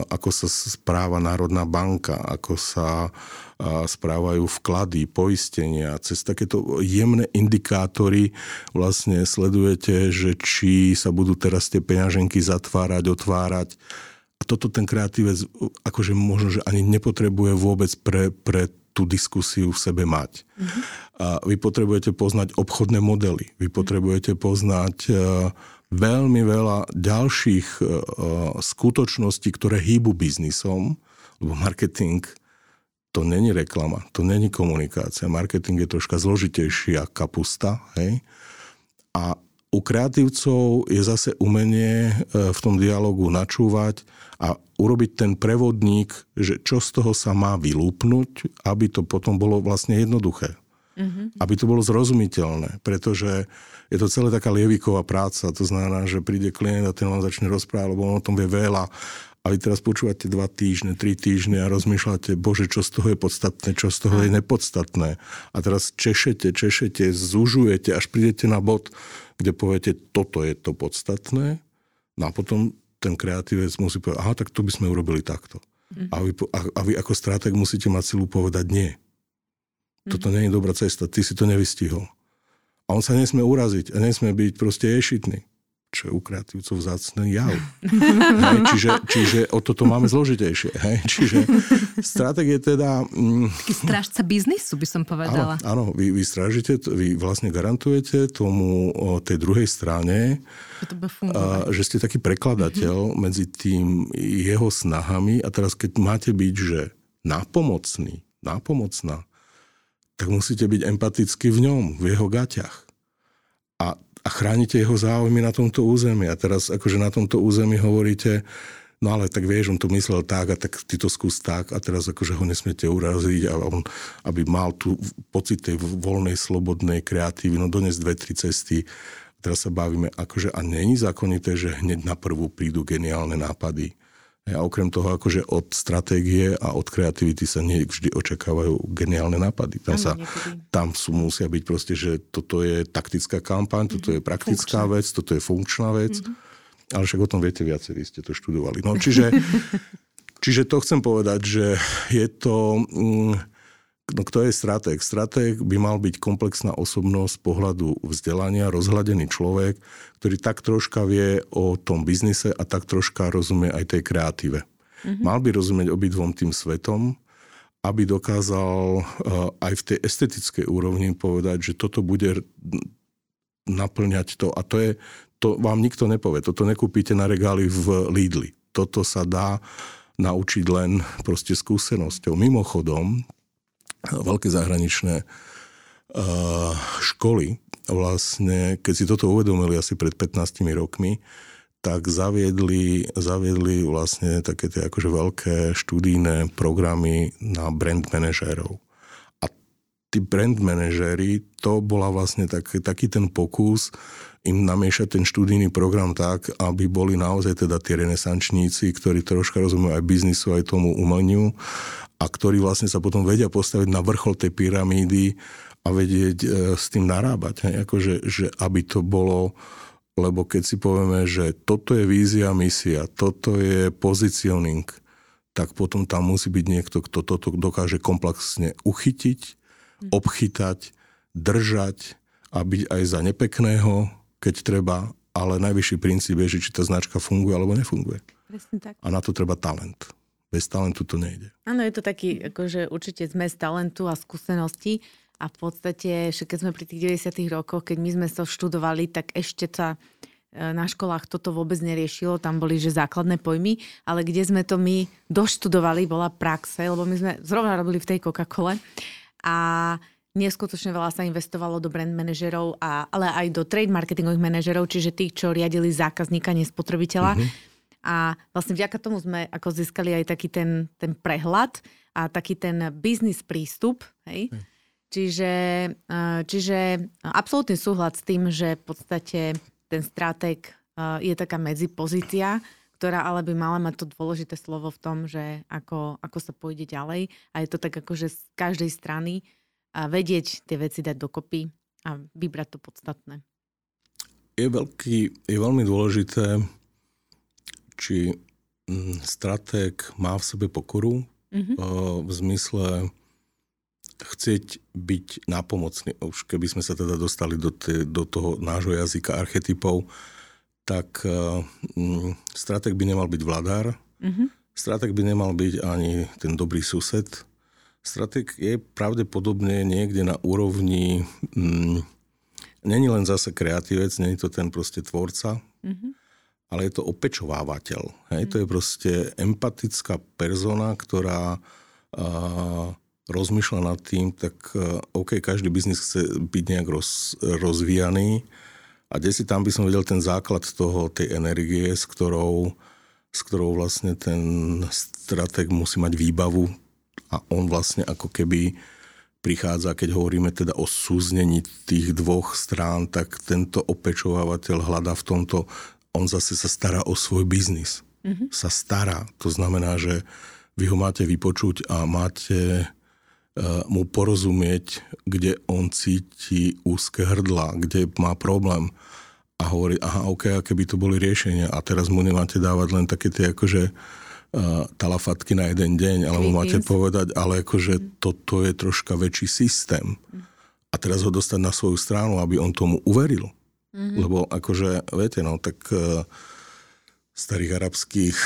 ako 0.10 0.30
sa 0.34 0.50
správa 0.50 1.22
Národná 1.22 1.63
banka, 1.63 2.17
ako 2.17 2.58
sa 2.58 3.13
správajú 3.63 4.43
vklady, 4.60 5.08
poistenia. 5.08 5.96
Cez 6.02 6.26
takéto 6.26 6.82
jemné 6.84 7.30
indikátory 7.32 8.36
vlastne 8.76 9.24
sledujete, 9.24 10.12
že 10.12 10.36
či 10.36 10.98
sa 10.98 11.13
budú 11.13 11.38
teraz 11.38 11.72
tie 11.72 11.80
peňaženky 11.80 12.43
zatvárať, 12.43 13.04
otvárať. 13.08 13.69
A 14.39 14.43
toto 14.43 14.67
ten 14.67 14.84
kreatívec 14.84 15.48
akože 15.88 16.12
možno, 16.12 16.60
že 16.60 16.65
ani 16.67 16.84
nepotrebuje 16.84 17.54
vôbec 17.56 17.91
pre, 18.04 18.34
pre 18.34 18.67
tú 18.91 19.08
diskusiu 19.08 19.72
v 19.72 19.80
sebe 19.80 20.04
mať. 20.04 20.43
Mm-hmm. 20.43 20.84
A 21.24 21.28
vy 21.48 21.56
potrebujete 21.56 22.12
poznať 22.12 22.54
obchodné 22.60 23.00
modely, 23.00 23.56
vy 23.58 23.67
potrebujete 23.72 24.38
poznať 24.38 25.10
veľmi 25.93 26.41
veľa 26.41 26.89
ďalších 26.91 27.67
uh, 27.79 27.88
skutočností, 28.58 29.53
ktoré 29.53 29.77
hýbu 29.77 30.17
biznisom, 30.17 30.97
lebo 31.38 31.53
marketing 31.53 32.25
to 33.13 33.21
není 33.21 33.53
reklama, 33.53 34.01
to 34.10 34.25
není 34.25 34.49
komunikácia. 34.49 35.29
Marketing 35.29 35.86
je 35.86 35.93
troška 35.93 36.17
zložitejší 36.17 36.97
ako 36.97 37.13
kapusta. 37.13 37.77
Hej? 37.93 38.25
A 39.13 39.38
u 39.69 39.79
kreatívcov 39.82 40.89
je 40.89 41.01
zase 41.01 41.38
umenie 41.38 42.10
e, 42.10 42.13
v 42.53 42.60
tom 42.62 42.82
dialogu 42.82 43.29
načúvať 43.29 44.01
a 44.41 44.58
urobiť 44.82 45.12
ten 45.13 45.32
prevodník, 45.38 46.13
že 46.34 46.58
čo 46.65 46.82
z 46.82 46.89
toho 47.01 47.13
sa 47.13 47.38
má 47.38 47.53
vylúpnuť, 47.58 48.62
aby 48.65 48.89
to 48.89 49.06
potom 49.06 49.38
bolo 49.38 49.62
vlastne 49.62 49.97
jednoduché. 50.01 50.58
Mm-hmm. 50.93 51.41
Aby 51.41 51.53
to 51.58 51.65
bolo 51.65 51.82
zrozumiteľné, 51.82 52.86
pretože 52.86 53.49
je 53.89 53.97
to 53.97 54.06
celé 54.06 54.29
taká 54.29 54.53
lieviková 54.53 55.01
práca, 55.01 55.49
to 55.49 55.65
znamená, 55.65 56.06
že 56.06 56.21
príde 56.21 56.53
klient 56.53 56.86
a 56.86 56.93
ten 56.93 57.10
vám 57.10 57.25
začne 57.25 57.49
rozprávať, 57.49 57.97
lebo 57.97 58.06
on 58.06 58.21
o 58.21 58.25
tom 58.25 58.38
vie 58.38 58.45
veľa 58.45 58.93
a 59.43 59.51
vy 59.51 59.60
teraz 59.60 59.84
počúvate 59.84 60.32
dva 60.32 60.47
týždne, 60.47 60.95
tri 60.95 61.19
týždne 61.19 61.67
a 61.67 61.67
rozmýšľate, 61.67 62.39
bože, 62.39 62.71
čo 62.71 62.79
z 62.79 62.89
toho 62.95 63.08
je 63.12 63.17
podstatné, 63.19 63.69
čo 63.75 63.91
z 63.91 64.08
toho 64.08 64.23
je 64.23 64.32
nepodstatné. 64.32 65.19
A 65.51 65.58
teraz 65.60 65.91
češete, 65.99 66.56
češete, 66.56 67.12
zužujete, 67.12 67.91
až 67.91 68.08
prídete 68.08 68.47
na 68.47 68.63
bod, 68.63 68.95
kde 69.36 69.51
poviete, 69.51 69.91
toto 70.15 70.47
je 70.47 70.56
to 70.56 70.71
podstatné. 70.71 71.60
No 72.15 72.23
a 72.23 72.32
potom 72.32 72.71
ten 73.03 73.19
kreatívec 73.19 73.75
musí 73.84 73.99
povedať, 73.99 74.19
aha, 74.23 74.32
tak 74.32 74.47
to 74.47 74.63
by 74.63 74.71
sme 74.71 74.88
urobili 74.88 75.19
takto. 75.19 75.60
Mm. 75.91 76.08
A, 76.08 76.15
vy, 76.23 76.32
a, 76.47 76.60
a 76.63 76.82
vy 76.88 76.91
ako 76.95 77.12
stratég 77.12 77.51
musíte 77.51 77.91
mať 77.91 78.15
silu 78.15 78.32
povedať 78.32 78.71
nie. 78.71 78.95
Toto 80.04 80.28
nie 80.32 80.48
je 80.48 80.56
dobrá 80.56 80.76
cesta, 80.76 81.08
ty 81.08 81.24
si 81.24 81.32
to 81.36 81.48
nevystihol. 81.48 82.04
A 82.88 83.00
on 83.00 83.04
sa 83.04 83.16
nesmie 83.16 83.39
uraziť 83.39 83.96
a 83.96 84.04
nesmie 84.04 84.36
byť 84.36 84.54
proste 84.60 84.92
ješitný 85.00 85.48
čo 85.94 86.10
je 86.10 86.12
u 86.12 86.20
kreatívcov 86.20 86.82
vzácný 86.82 87.38
jav. 87.38 87.54
hej, 88.50 88.60
čiže, 88.74 88.89
čiže 89.06 89.39
o 89.54 89.62
toto 89.62 89.86
máme 89.86 90.10
zložitejšie. 90.10 90.74
Hej, 90.74 90.98
čiže 91.06 91.38
stratégie 92.02 92.58
teda... 92.58 93.06
Mm, 93.13 93.54
Taký 93.54 93.76
strážca 93.78 94.22
biznisu 94.26 94.74
by 94.74 94.88
som 94.89 95.06
povedala. 95.06 95.62
Áno, 95.62 95.94
áno 95.94 95.94
vy, 95.94 96.10
vy 96.10 96.26
strážite, 96.26 96.82
vy 96.82 97.13
vlastne 97.13 97.54
garantujete 97.54 98.26
tomu 98.34 98.89
o 98.89 99.22
tej 99.22 99.38
druhej 99.38 99.70
strane, 99.70 100.42
že, 100.82 100.98
a, 101.30 101.70
že 101.70 101.82
ste 101.86 102.02
taký 102.02 102.18
prekladateľ 102.18 103.13
mm-hmm. 103.13 103.22
medzi 103.22 103.46
tým 103.46 104.10
jeho 104.18 104.74
snahami 104.74 105.46
a 105.46 105.54
teraz 105.54 105.78
keď 105.78 106.02
máte 106.02 106.34
byť, 106.34 106.56
že 106.58 106.82
nápomocný, 107.22 108.26
nápomocná, 108.42 109.24
tak 110.17 110.30
musíte 110.30 110.69
byť 110.69 110.82
empatický 110.88 111.49
v 111.49 111.60
ňom, 111.69 111.84
v 111.97 112.13
jeho 112.13 112.28
gaťach. 112.30 112.86
A 113.82 113.97
a 114.23 114.30
chránite 114.32 114.80
jeho 114.80 114.95
záujmy 114.95 115.43
na 115.43 115.52
tomto 115.52 115.84
území. 115.84 116.32
A 116.32 116.36
teraz 116.39 116.71
akože 116.71 116.95
na 116.95 117.12
tomto 117.12 117.43
území 117.43 117.76
hovoríte, 117.76 118.47
no 119.04 119.12
ale 119.12 119.28
tak 119.28 119.43
vieš, 119.43 119.76
on 119.76 119.80
to 119.80 119.91
myslel 119.91 120.23
tak 120.23 120.47
a 120.47 120.56
tak 120.56 120.80
ty 120.88 120.95
to 120.95 121.12
skús 121.12 121.43
tak 121.43 121.76
a 121.76 121.78
teraz 121.84 122.08
akože 122.08 122.39
ho 122.39 122.43
nesmiete 122.47 122.88
uraziť 122.88 123.52
a 123.52 123.54
on, 123.60 123.84
aby 124.23 124.47
mal 124.47 124.71
tu 124.80 124.95
pocit 125.28 125.60
tej 125.60 125.76
voľnej, 125.78 126.39
slobodnej 126.39 127.04
kreatívy, 127.04 127.60
no 127.60 127.67
dones 127.67 127.99
dve, 127.99 128.15
tri 128.15 128.32
cesty. 128.32 128.88
Teraz 129.43 129.67
sa 129.67 129.71
bavíme, 129.76 130.08
akože 130.08 130.56
a 130.56 130.63
není 130.63 130.95
zákonité, 130.95 131.60
že 131.60 131.76
hneď 131.76 132.08
na 132.08 132.15
prvú 132.15 132.47
prídu 132.47 132.88
geniálne 132.88 133.36
nápady 133.36 133.91
a 134.43 134.60
okrem 134.60 134.91
toho, 134.91 135.15
akože 135.15 135.47
od 135.47 135.71
stratégie 135.71 136.51
a 136.60 136.75
od 136.75 136.84
kreativity 136.91 137.47
sa 137.47 137.63
nie 137.63 137.88
vždy 137.88 138.12
očakávajú 138.12 138.75
geniálne 138.91 139.39
nápady. 139.39 139.79
Tam, 139.79 139.95
sa, 139.95 140.19
tam 140.67 140.91
sú, 140.91 141.15
musia 141.15 141.47
byť 141.47 141.63
proste, 141.63 141.95
že 141.95 142.19
toto 142.19 142.60
je 142.60 142.84
taktická 142.84 143.39
kampaň, 143.39 143.95
toto 143.95 144.12
je 144.12 144.19
praktická 144.19 144.84
Funkčná. 144.84 144.99
vec, 144.99 145.06
toto 145.15 145.32
je 145.32 145.41
funkčná 145.41 145.89
vec. 145.95 146.19
Mm-hmm. 146.19 146.36
Ale 146.91 147.03
však 147.08 147.23
o 147.23 147.32
tom 147.32 147.39
viete 147.39 147.63
viacerí, 147.63 148.03
ste 148.03 148.19
to 148.19 148.36
študovali. 148.36 148.84
No, 148.84 148.99
čiže, 148.99 149.32
čiže 150.43 150.67
to 150.67 150.84
chcem 150.84 150.99
povedať, 150.99 151.39
že 151.47 151.65
je 152.12 152.27
to... 152.27 152.84
Mm, 152.91 153.53
No 154.12 154.28
kto 154.28 154.44
je 154.44 154.52
stratég? 154.52 155.00
Stratég 155.00 155.63
by 155.63 155.80
mal 155.80 155.96
byť 155.96 156.20
komplexná 156.20 156.76
osobnosť 156.76 157.39
pohľadu 157.39 158.04
vzdelania, 158.04 158.68
rozhľadený 158.68 159.32
človek, 159.32 159.80
ktorý 160.20 160.36
tak 160.44 160.60
troška 160.60 161.08
vie 161.08 161.39
o 161.56 161.80
tom 161.80 162.04
biznise 162.04 162.52
a 162.52 162.63
tak 162.68 162.84
troška 162.84 163.32
rozumie 163.32 163.72
aj 163.72 163.96
tej 163.96 164.02
kreatíve. 164.04 164.60
Mm-hmm. 165.08 165.24
Mal 165.24 165.39
by 165.39 165.50
rozumieť 165.56 165.88
obidvom 165.88 166.36
tým 166.36 166.52
svetom, 166.52 167.16
aby 167.84 168.04
dokázal 168.04 169.00
uh, 169.00 169.04
aj 169.63 169.74
v 169.80 169.86
tej 169.92 169.98
estetickej 170.04 170.66
úrovni 170.68 171.16
povedať, 171.16 171.72
že 171.72 171.74
toto 171.80 172.04
bude 172.04 172.44
naplňať 173.68 174.36
to. 174.36 174.52
A 174.52 174.68
to 174.68 174.84
je, 174.84 174.92
to 175.39 175.56
vám 175.60 175.80
nikto 175.80 176.08
nepovie. 176.12 176.44
Toto 176.44 176.68
nekúpite 176.68 177.16
na 177.16 177.28
regáli 177.28 177.72
v 177.72 178.12
Lidli. 178.12 178.52
Toto 178.76 179.04
sa 179.08 179.24
dá 179.24 179.63
naučiť 180.20 180.66
len 180.68 181.04
proste 181.24 181.56
skúsenosťou. 181.56 182.36
Mimochodom, 182.36 183.24
veľké 184.12 184.52
zahraničné 184.52 185.24
uh, 185.24 186.74
školy 187.00 187.63
vlastne, 187.88 188.80
keď 188.80 188.94
si 188.96 189.06
toto 189.08 189.28
uvedomili 189.32 189.76
asi 189.76 189.96
pred 190.00 190.16
15 190.16 190.63
rokmi, 190.76 191.20
tak 191.84 192.08
zaviedli, 192.08 193.12
zaviedli 193.12 193.84
vlastne 193.84 194.39
také 194.39 194.72
tie 194.72 194.88
akože 194.88 195.10
veľké 195.12 195.56
študijné 195.76 196.56
programy 196.56 197.36
na 197.44 197.68
brand 197.76 198.08
manažérov. 198.08 198.80
A 199.44 199.52
tí 200.08 200.24
brand 200.24 200.56
manažéri, 200.63 201.44
to 201.60 201.84
bola 201.84 202.08
vlastne 202.08 202.48
tak, 202.48 202.72
taký 202.72 203.12
ten 203.12 203.28
pokus 203.28 203.92
im 204.48 204.63
namiešať 204.63 205.20
ten 205.20 205.24
študijný 205.28 205.72
program 205.76 206.16
tak, 206.16 206.52
aby 206.56 206.88
boli 206.88 207.20
naozaj 207.20 207.68
teda 207.68 207.80
tí 207.84 208.00
renesančníci, 208.00 208.92
ktorí 208.96 209.24
troška 209.24 209.60
rozumejú 209.60 209.96
aj 209.96 210.04
biznisu, 210.04 210.56
aj 210.56 210.72
tomu 210.72 210.96
umeniu 210.96 211.52
a 212.24 212.26
ktorí 212.32 212.64
vlastne 212.64 212.88
sa 212.88 213.04
potom 213.04 213.28
vedia 213.28 213.52
postaviť 213.52 213.92
na 213.92 214.00
vrchol 214.00 214.40
tej 214.40 214.56
pyramídy 214.56 215.36
a 215.84 215.92
vedieť 215.92 216.38
e, 216.40 216.48
s 216.80 216.88
tým 216.88 217.04
narábať. 217.04 217.68
Hej? 217.68 217.74
Akože, 217.84 218.14
že 218.24 218.46
aby 218.64 218.88
to 218.88 219.04
bolo, 219.04 219.52
lebo 220.16 220.48
keď 220.48 220.64
si 220.64 220.80
povieme, 220.80 221.28
že 221.28 221.52
toto 221.52 221.92
je 221.92 222.08
vízia, 222.08 222.56
misia, 222.56 223.12
toto 223.12 223.60
je 223.60 223.92
pozicioning, 223.92 224.88
tak 225.52 225.76
potom 225.76 226.08
tam 226.08 226.32
musí 226.32 226.48
byť 226.48 226.66
niekto, 226.66 227.04
kto 227.04 227.20
toto 227.28 227.52
dokáže 227.52 228.00
komplexne 228.00 228.80
uchytiť, 228.88 229.40
hm. 229.44 230.10
obchytať, 230.16 230.80
držať 231.36 232.16
a 232.56 232.64
byť 232.64 232.82
aj 232.88 233.04
za 233.04 233.20
nepekného, 233.20 234.08
keď 234.40 234.56
treba, 234.64 235.12
ale 235.36 235.60
najvyšší 235.60 235.98
princíp 236.00 236.40
je, 236.46 236.58
že 236.58 236.64
či 236.64 236.70
tá 236.72 236.88
značka 236.88 237.20
funguje 237.20 237.58
alebo 237.58 237.76
nefunguje. 237.76 238.24
tak. 238.80 238.96
A 239.02 239.08
na 239.12 239.20
to 239.20 239.36
treba 239.36 239.60
talent. 239.60 240.23
Bez 240.54 240.70
talentu 240.70 241.02
to 241.02 241.18
nejde. 241.18 241.50
Áno, 241.66 241.82
je 241.82 241.98
to 241.98 242.06
taký, 242.06 242.38
akože 242.54 242.94
určite 242.94 243.26
zmes 243.26 243.58
talentu 243.58 244.06
a 244.06 244.13
skúseností 244.13 245.02
a 245.42 245.50
v 245.50 245.56
podstate, 245.58 246.30
keď 246.30 246.58
sme 246.62 246.70
pri 246.70 246.86
tých 246.86 247.26
90 247.26 247.50
rokoch, 247.50 247.82
keď 247.82 247.98
my 247.98 248.10
sme 248.13 248.28
to 248.30 248.46
študovali, 248.46 249.10
tak 249.10 249.34
ešte 249.34 249.66
sa 249.66 249.98
e, 250.54 250.62
na 250.62 250.86
školách 250.86 251.26
toto 251.26 251.50
vôbec 251.50 251.82
neriešilo, 251.82 252.38
tam 252.38 252.62
boli 252.62 252.78
že 252.78 252.94
základné 252.94 253.42
pojmy, 253.42 253.82
ale 254.06 254.22
kde 254.22 254.46
sme 254.46 254.62
to 254.62 254.78
my 254.78 255.10
doštudovali, 255.26 256.06
bola 256.06 256.30
praxe, 256.30 256.86
lebo 256.86 257.02
my 257.02 257.16
sme 257.18 257.32
zrovna 257.42 257.74
robili 257.74 257.98
v 257.98 258.13
tej 258.13 258.20
Coca-Cole 258.22 258.78
a 259.42 259.58
neskutočne 260.38 260.94
veľa 260.94 261.10
sa 261.10 261.26
investovalo 261.26 261.82
do 261.82 261.89
brand 261.89 262.13
manažerov, 262.13 262.78
a, 262.78 263.10
ale 263.10 263.26
aj 263.42 263.48
do 263.58 263.66
trade 263.66 263.89
marketingových 263.89 264.46
manažerov, 264.54 264.86
čiže 264.86 265.18
tých, 265.18 265.34
čo 265.34 265.50
riadili 265.50 265.89
zákazníka, 265.89 266.54
nespotrebiteľa. 266.54 267.42
Mm-hmm 267.42 267.73
a 268.04 268.36
vlastne 268.52 268.76
vďaka 268.76 269.00
tomu 269.00 269.18
sme 269.24 269.48
ako 269.48 269.72
získali 269.72 270.12
aj 270.22 270.36
taký 270.36 270.52
ten, 270.52 270.92
ten 271.00 271.16
prehľad 271.16 271.80
a 272.12 272.28
taký 272.28 272.60
ten 272.60 272.92
biznis 272.92 273.39
prístup. 273.42 274.04
Hej? 274.28 274.52
Hm. 274.52 274.62
Čiže, 275.13 275.54
čiže 276.50 276.80
absolútny 277.22 277.78
súhľad 277.78 278.18
s 278.18 278.26
tým, 278.26 278.50
že 278.50 278.76
v 278.76 278.84
podstate 278.84 279.42
ten 279.86 280.02
stratég 280.02 280.74
je 281.22 281.34
taká 281.38 281.62
medzipozícia, 281.62 282.58
ktorá 282.98 283.22
ale 283.22 283.46
by 283.46 283.54
mala 283.54 283.78
mať 283.78 284.04
to 284.04 284.06
dôležité 284.18 284.58
slovo 284.58 284.89
v 284.89 284.98
tom, 284.98 285.18
že 285.30 285.62
ako, 285.70 286.18
ako 286.18 286.38
sa 286.42 286.52
pôjde 286.52 286.89
ďalej. 286.89 287.30
A 287.54 287.62
je 287.62 287.70
to 287.70 287.78
tak 287.78 287.94
akože 287.94 288.34
z 288.34 288.42
každej 288.58 288.89
strany 288.89 289.46
a 289.94 290.10
vedieť 290.10 290.66
tie 290.66 290.82
veci 290.82 291.06
dať 291.06 291.13
dokopy 291.13 291.70
a 292.10 292.18
vybrať 292.34 292.68
to 292.74 292.78
podstatné. 292.82 293.46
je, 294.58 294.68
veľký, 294.70 295.18
je 295.50 295.58
veľmi 295.58 295.84
dôležité, 295.86 296.62
či 297.97 298.38
mm, 298.89 299.23
stratég 299.23 300.01
má 300.17 300.38
v 300.38 300.43
sebe 300.43 300.67
pokoru 300.67 301.25
mm-hmm. 301.53 301.75
v 302.25 302.32
zmysle 302.32 302.88
chcieť 304.23 304.79
byť 304.95 305.49
nápomocný. 305.49 306.15
Už 306.23 306.47
keby 306.47 306.69
sme 306.69 306.84
sa 306.86 306.95
teda 306.95 307.19
dostali 307.19 307.60
do, 307.60 307.69
te, 307.69 308.08
do 308.08 308.23
toho 308.23 308.56
nášho 308.58 308.95
jazyka 308.95 309.36
archetypov, 309.36 310.08
tak 310.84 311.23
uh, 311.23 311.63
stratég 312.51 312.95
by 312.95 313.08
nemal 313.08 313.27
byť 313.32 313.41
vladár, 313.43 313.95
mm-hmm. 314.19 314.47
stratég 314.75 315.15
by 315.15 315.23
nemal 315.23 315.56
byť 315.56 315.84
ani 315.84 316.27
ten 316.39 316.60
dobrý 316.60 316.84
sused. 316.84 317.47
Stratég 318.03 318.51
je 318.60 318.75
pravdepodobne 318.75 319.88
niekde 319.88 320.27
na 320.27 320.36
úrovni, 320.43 321.23
um, 321.56 322.03
není 322.84 323.08
len 323.08 323.23
zase 323.23 323.56
kreatívec, 323.56 324.12
není 324.19 324.36
to 324.36 324.51
ten 324.51 324.67
proste 324.67 324.99
tvorca, 324.99 325.63
mm-hmm. 325.84 326.12
Ale 326.74 326.90
je 326.90 326.98
to 326.98 327.06
opečovávateľ. 327.06 328.02
Hej? 328.34 328.44
Mm-hmm. 328.44 328.52
To 328.52 328.56
je 328.58 328.66
proste 328.66 329.12
empatická 329.38 330.18
persona, 330.34 330.98
ktorá 330.98 331.62
uh, 331.62 332.98
rozmýšľa 333.30 333.80
nad 333.94 334.00
tým, 334.02 334.34
tak 334.34 334.58
uh, 334.74 334.98
OK, 335.14 335.38
každý 335.38 335.70
biznis 335.70 336.02
chce 336.02 336.42
byť 336.42 336.64
nejak 336.74 336.88
roz, 336.90 337.38
rozvíjaný, 337.40 338.42
a 339.14 339.22
si 339.30 339.46
tam 339.46 339.62
by 339.62 339.70
som 339.70 339.86
videl 339.86 340.02
ten 340.02 340.18
základ 340.18 340.66
toho, 340.66 341.06
tej 341.06 341.38
energie, 341.38 341.94
s 341.94 342.10
ktorou, 342.10 342.74
s 343.30 343.40
ktorou 343.46 343.78
vlastne 343.78 344.18
ten 344.18 344.42
strateg 344.90 345.70
musí 345.70 346.02
mať 346.02 346.18
výbavu 346.18 346.66
a 347.30 347.38
on 347.54 347.70
vlastne 347.70 348.02
ako 348.10 348.34
keby 348.34 348.74
prichádza, 349.46 349.94
keď 349.94 350.18
hovoríme 350.18 350.50
teda 350.50 350.74
o 350.74 350.90
súznení 350.90 351.62
tých 351.86 352.18
dvoch 352.18 352.58
strán, 352.58 353.06
tak 353.06 353.38
tento 353.38 353.86
opečovávateľ 353.86 354.78
hľadá 354.82 355.14
v 355.14 355.28
tomto, 355.30 355.70
on 356.13 356.30
zase 356.30 356.54
sa 356.56 356.69
stará 356.69 357.02
o 357.04 357.17
svoj 357.17 357.43
biznis. 357.45 358.06
Mm-hmm. 358.23 358.54
Sa 358.54 358.71
stará. 358.71 359.28
To 359.43 359.49
znamená, 359.52 359.99
že 359.99 360.23
vy 360.80 360.88
ho 360.89 360.97
máte 360.97 361.28
vypočuť 361.28 361.89
a 361.91 362.08
máte 362.08 362.88
Eh, 363.54 363.62
mu 363.86 364.02
porozumieť, 364.02 365.06
kde 365.30 365.62
on 365.69 365.93
cíti 365.93 366.73
úzke 366.82 367.21
hrdla, 367.21 367.78
kde 367.78 368.10
má 368.17 368.34
problém 368.34 368.89
a 369.62 369.69
hovorí, 369.69 370.02
aha, 370.02 370.26
ok, 370.26 370.58
aké 370.58 370.73
by 370.73 370.89
to 370.89 370.97
boli 370.97 371.21
riešenia 371.21 371.69
a 371.69 371.78
teraz 371.86 372.10
mu 372.10 372.26
nemáte 372.26 372.58
dávať 372.58 372.89
len 372.89 373.06
také 373.06 373.30
tie 373.30 373.54
akože 373.54 373.93
uh, 373.93 374.89
talafatky 374.97 375.54
na 375.54 375.69
jeden 375.69 376.02
deň, 376.02 376.26
ale 376.26 376.41
mu 376.41 376.49
máte 376.49 376.82
povedať, 376.82 377.38
ale 377.38 377.62
akože 377.62 378.17
toto 378.17 378.65
je 378.65 378.73
troška 378.73 379.13
väčší 379.13 379.45
systém 379.45 380.17
a 380.89 380.97
teraz 380.97 381.21
ho 381.21 381.30
dostať 381.30 381.62
na 381.62 381.69
svoju 381.69 381.95
stranu, 381.95 382.41
aby 382.41 382.58
on 382.58 382.73
tomu 382.73 383.06
uveril. 383.06 383.54
Mm-hmm. 383.93 384.17
Lebo 384.17 384.49
akože, 384.49 385.06
viete, 385.13 385.45
no, 385.45 385.62
tak 385.62 385.77
uh, 385.93 386.25
starých 387.34 387.82
arabských 387.82 388.38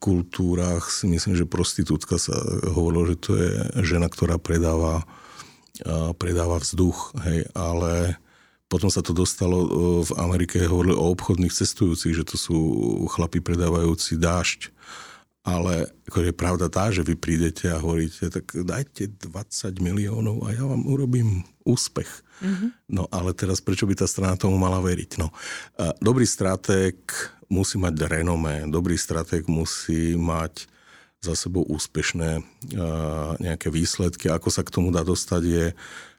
kultúrach 0.00 0.92
si 0.92 1.08
myslím, 1.08 1.36
že 1.36 1.48
prostitútka 1.48 2.20
sa 2.20 2.36
hovorilo, 2.68 3.08
že 3.08 3.16
to 3.16 3.32
je 3.36 3.52
žena, 3.84 4.12
ktorá 4.12 4.36
predáva, 4.36 5.08
predáva 6.20 6.60
vzduch, 6.60 7.16
hej, 7.24 7.48
ale 7.56 8.20
potom 8.68 8.90
sa 8.90 9.06
to 9.06 9.14
dostalo 9.14 9.58
e, 9.62 9.68
v 10.02 10.12
Amerike, 10.18 10.66
hovorili 10.66 10.98
o 10.98 11.14
obchodných 11.14 11.54
cestujúcich, 11.54 12.10
že 12.10 12.26
to 12.26 12.34
sú 12.34 12.58
chlapi 13.06 13.38
predávajúci 13.38 14.18
dážď. 14.18 14.73
Ale 15.44 15.92
ako 16.08 16.24
je 16.24 16.32
pravda 16.32 16.72
tá, 16.72 16.88
že 16.88 17.04
vy 17.04 17.20
prídete 17.20 17.68
a 17.68 17.76
hovoríte, 17.76 18.32
tak 18.32 18.48
dajte 18.56 19.12
20 19.28 19.76
miliónov 19.76 20.48
a 20.48 20.56
ja 20.56 20.64
vám 20.64 20.88
urobím 20.88 21.44
úspech. 21.68 22.08
Mm-hmm. 22.40 22.70
No 22.88 23.04
ale 23.12 23.36
teraz 23.36 23.60
prečo 23.60 23.84
by 23.84 23.92
tá 23.92 24.08
strana 24.08 24.40
tomu 24.40 24.56
mala 24.56 24.80
veriť? 24.80 25.20
No, 25.20 25.28
dobrý 26.00 26.24
stratég 26.24 26.96
musí 27.52 27.76
mať 27.76 28.08
renomé, 28.08 28.64
dobrý 28.72 28.96
stratég 28.96 29.44
musí 29.44 30.16
mať 30.16 30.64
za 31.20 31.36
sebou 31.36 31.64
úspešné 31.68 32.40
nejaké 33.36 33.68
výsledky. 33.68 34.32
Ako 34.32 34.48
sa 34.48 34.64
k 34.64 34.72
tomu 34.72 34.92
dá 34.92 35.04
dostať 35.04 35.42
je 35.44 35.66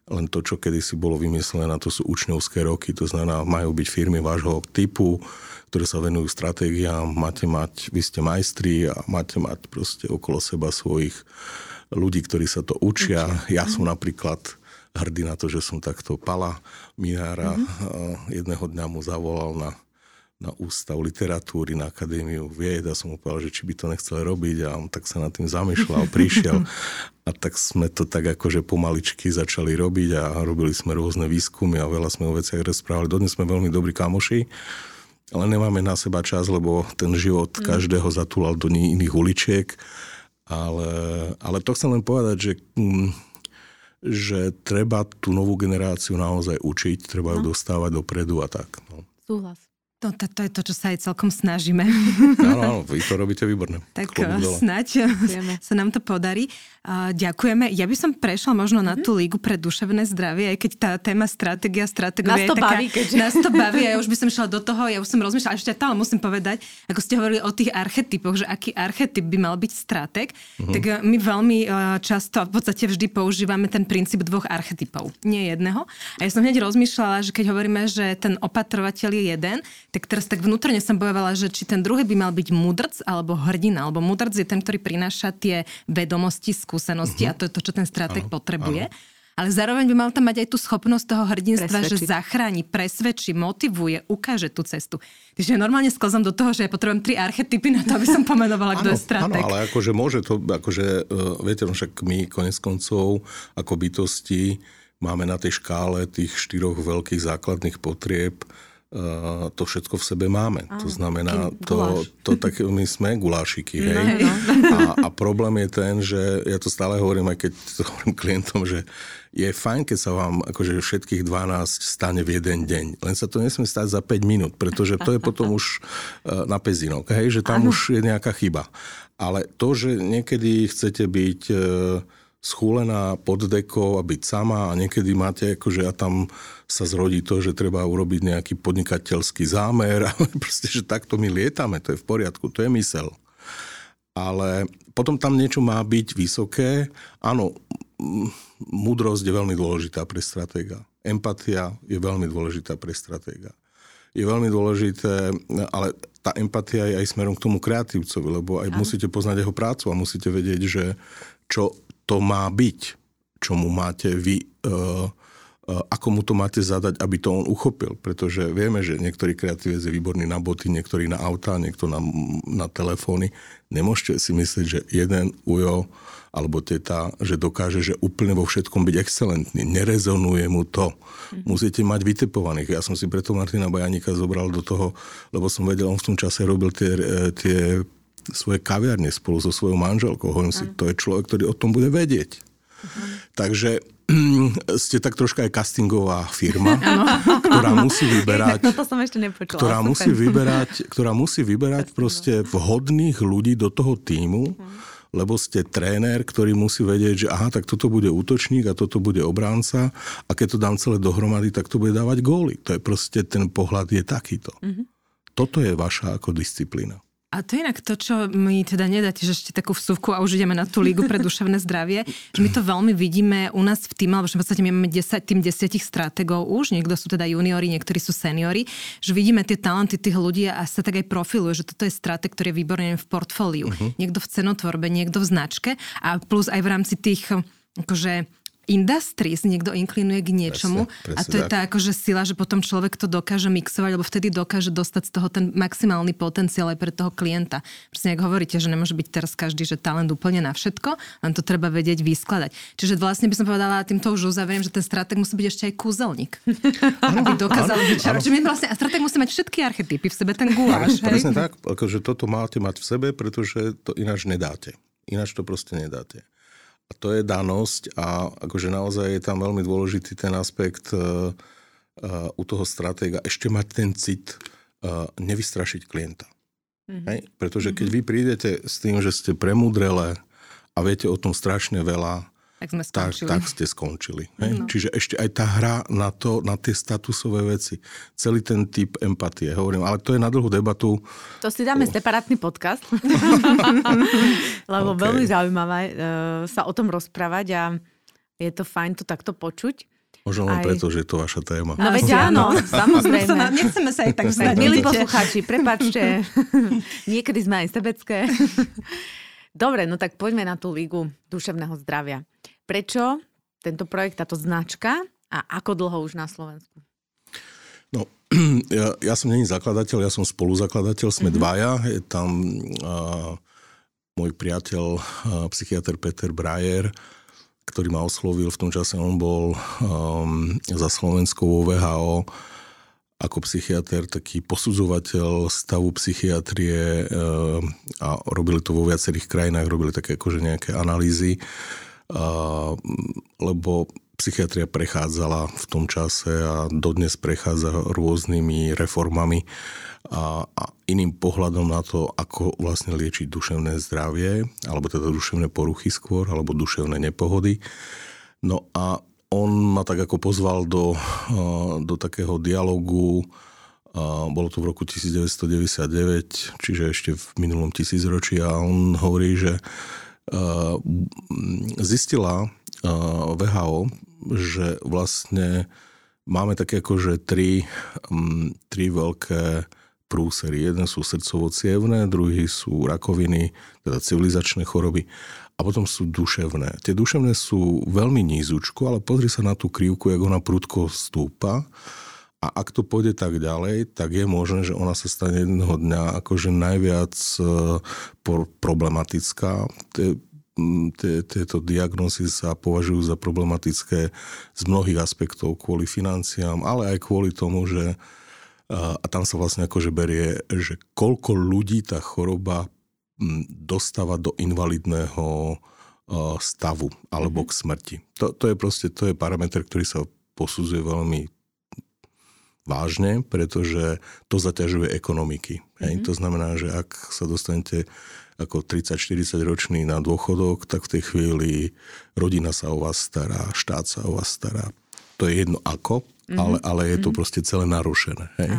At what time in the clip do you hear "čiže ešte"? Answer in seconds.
284.66-285.16, 366.60-367.12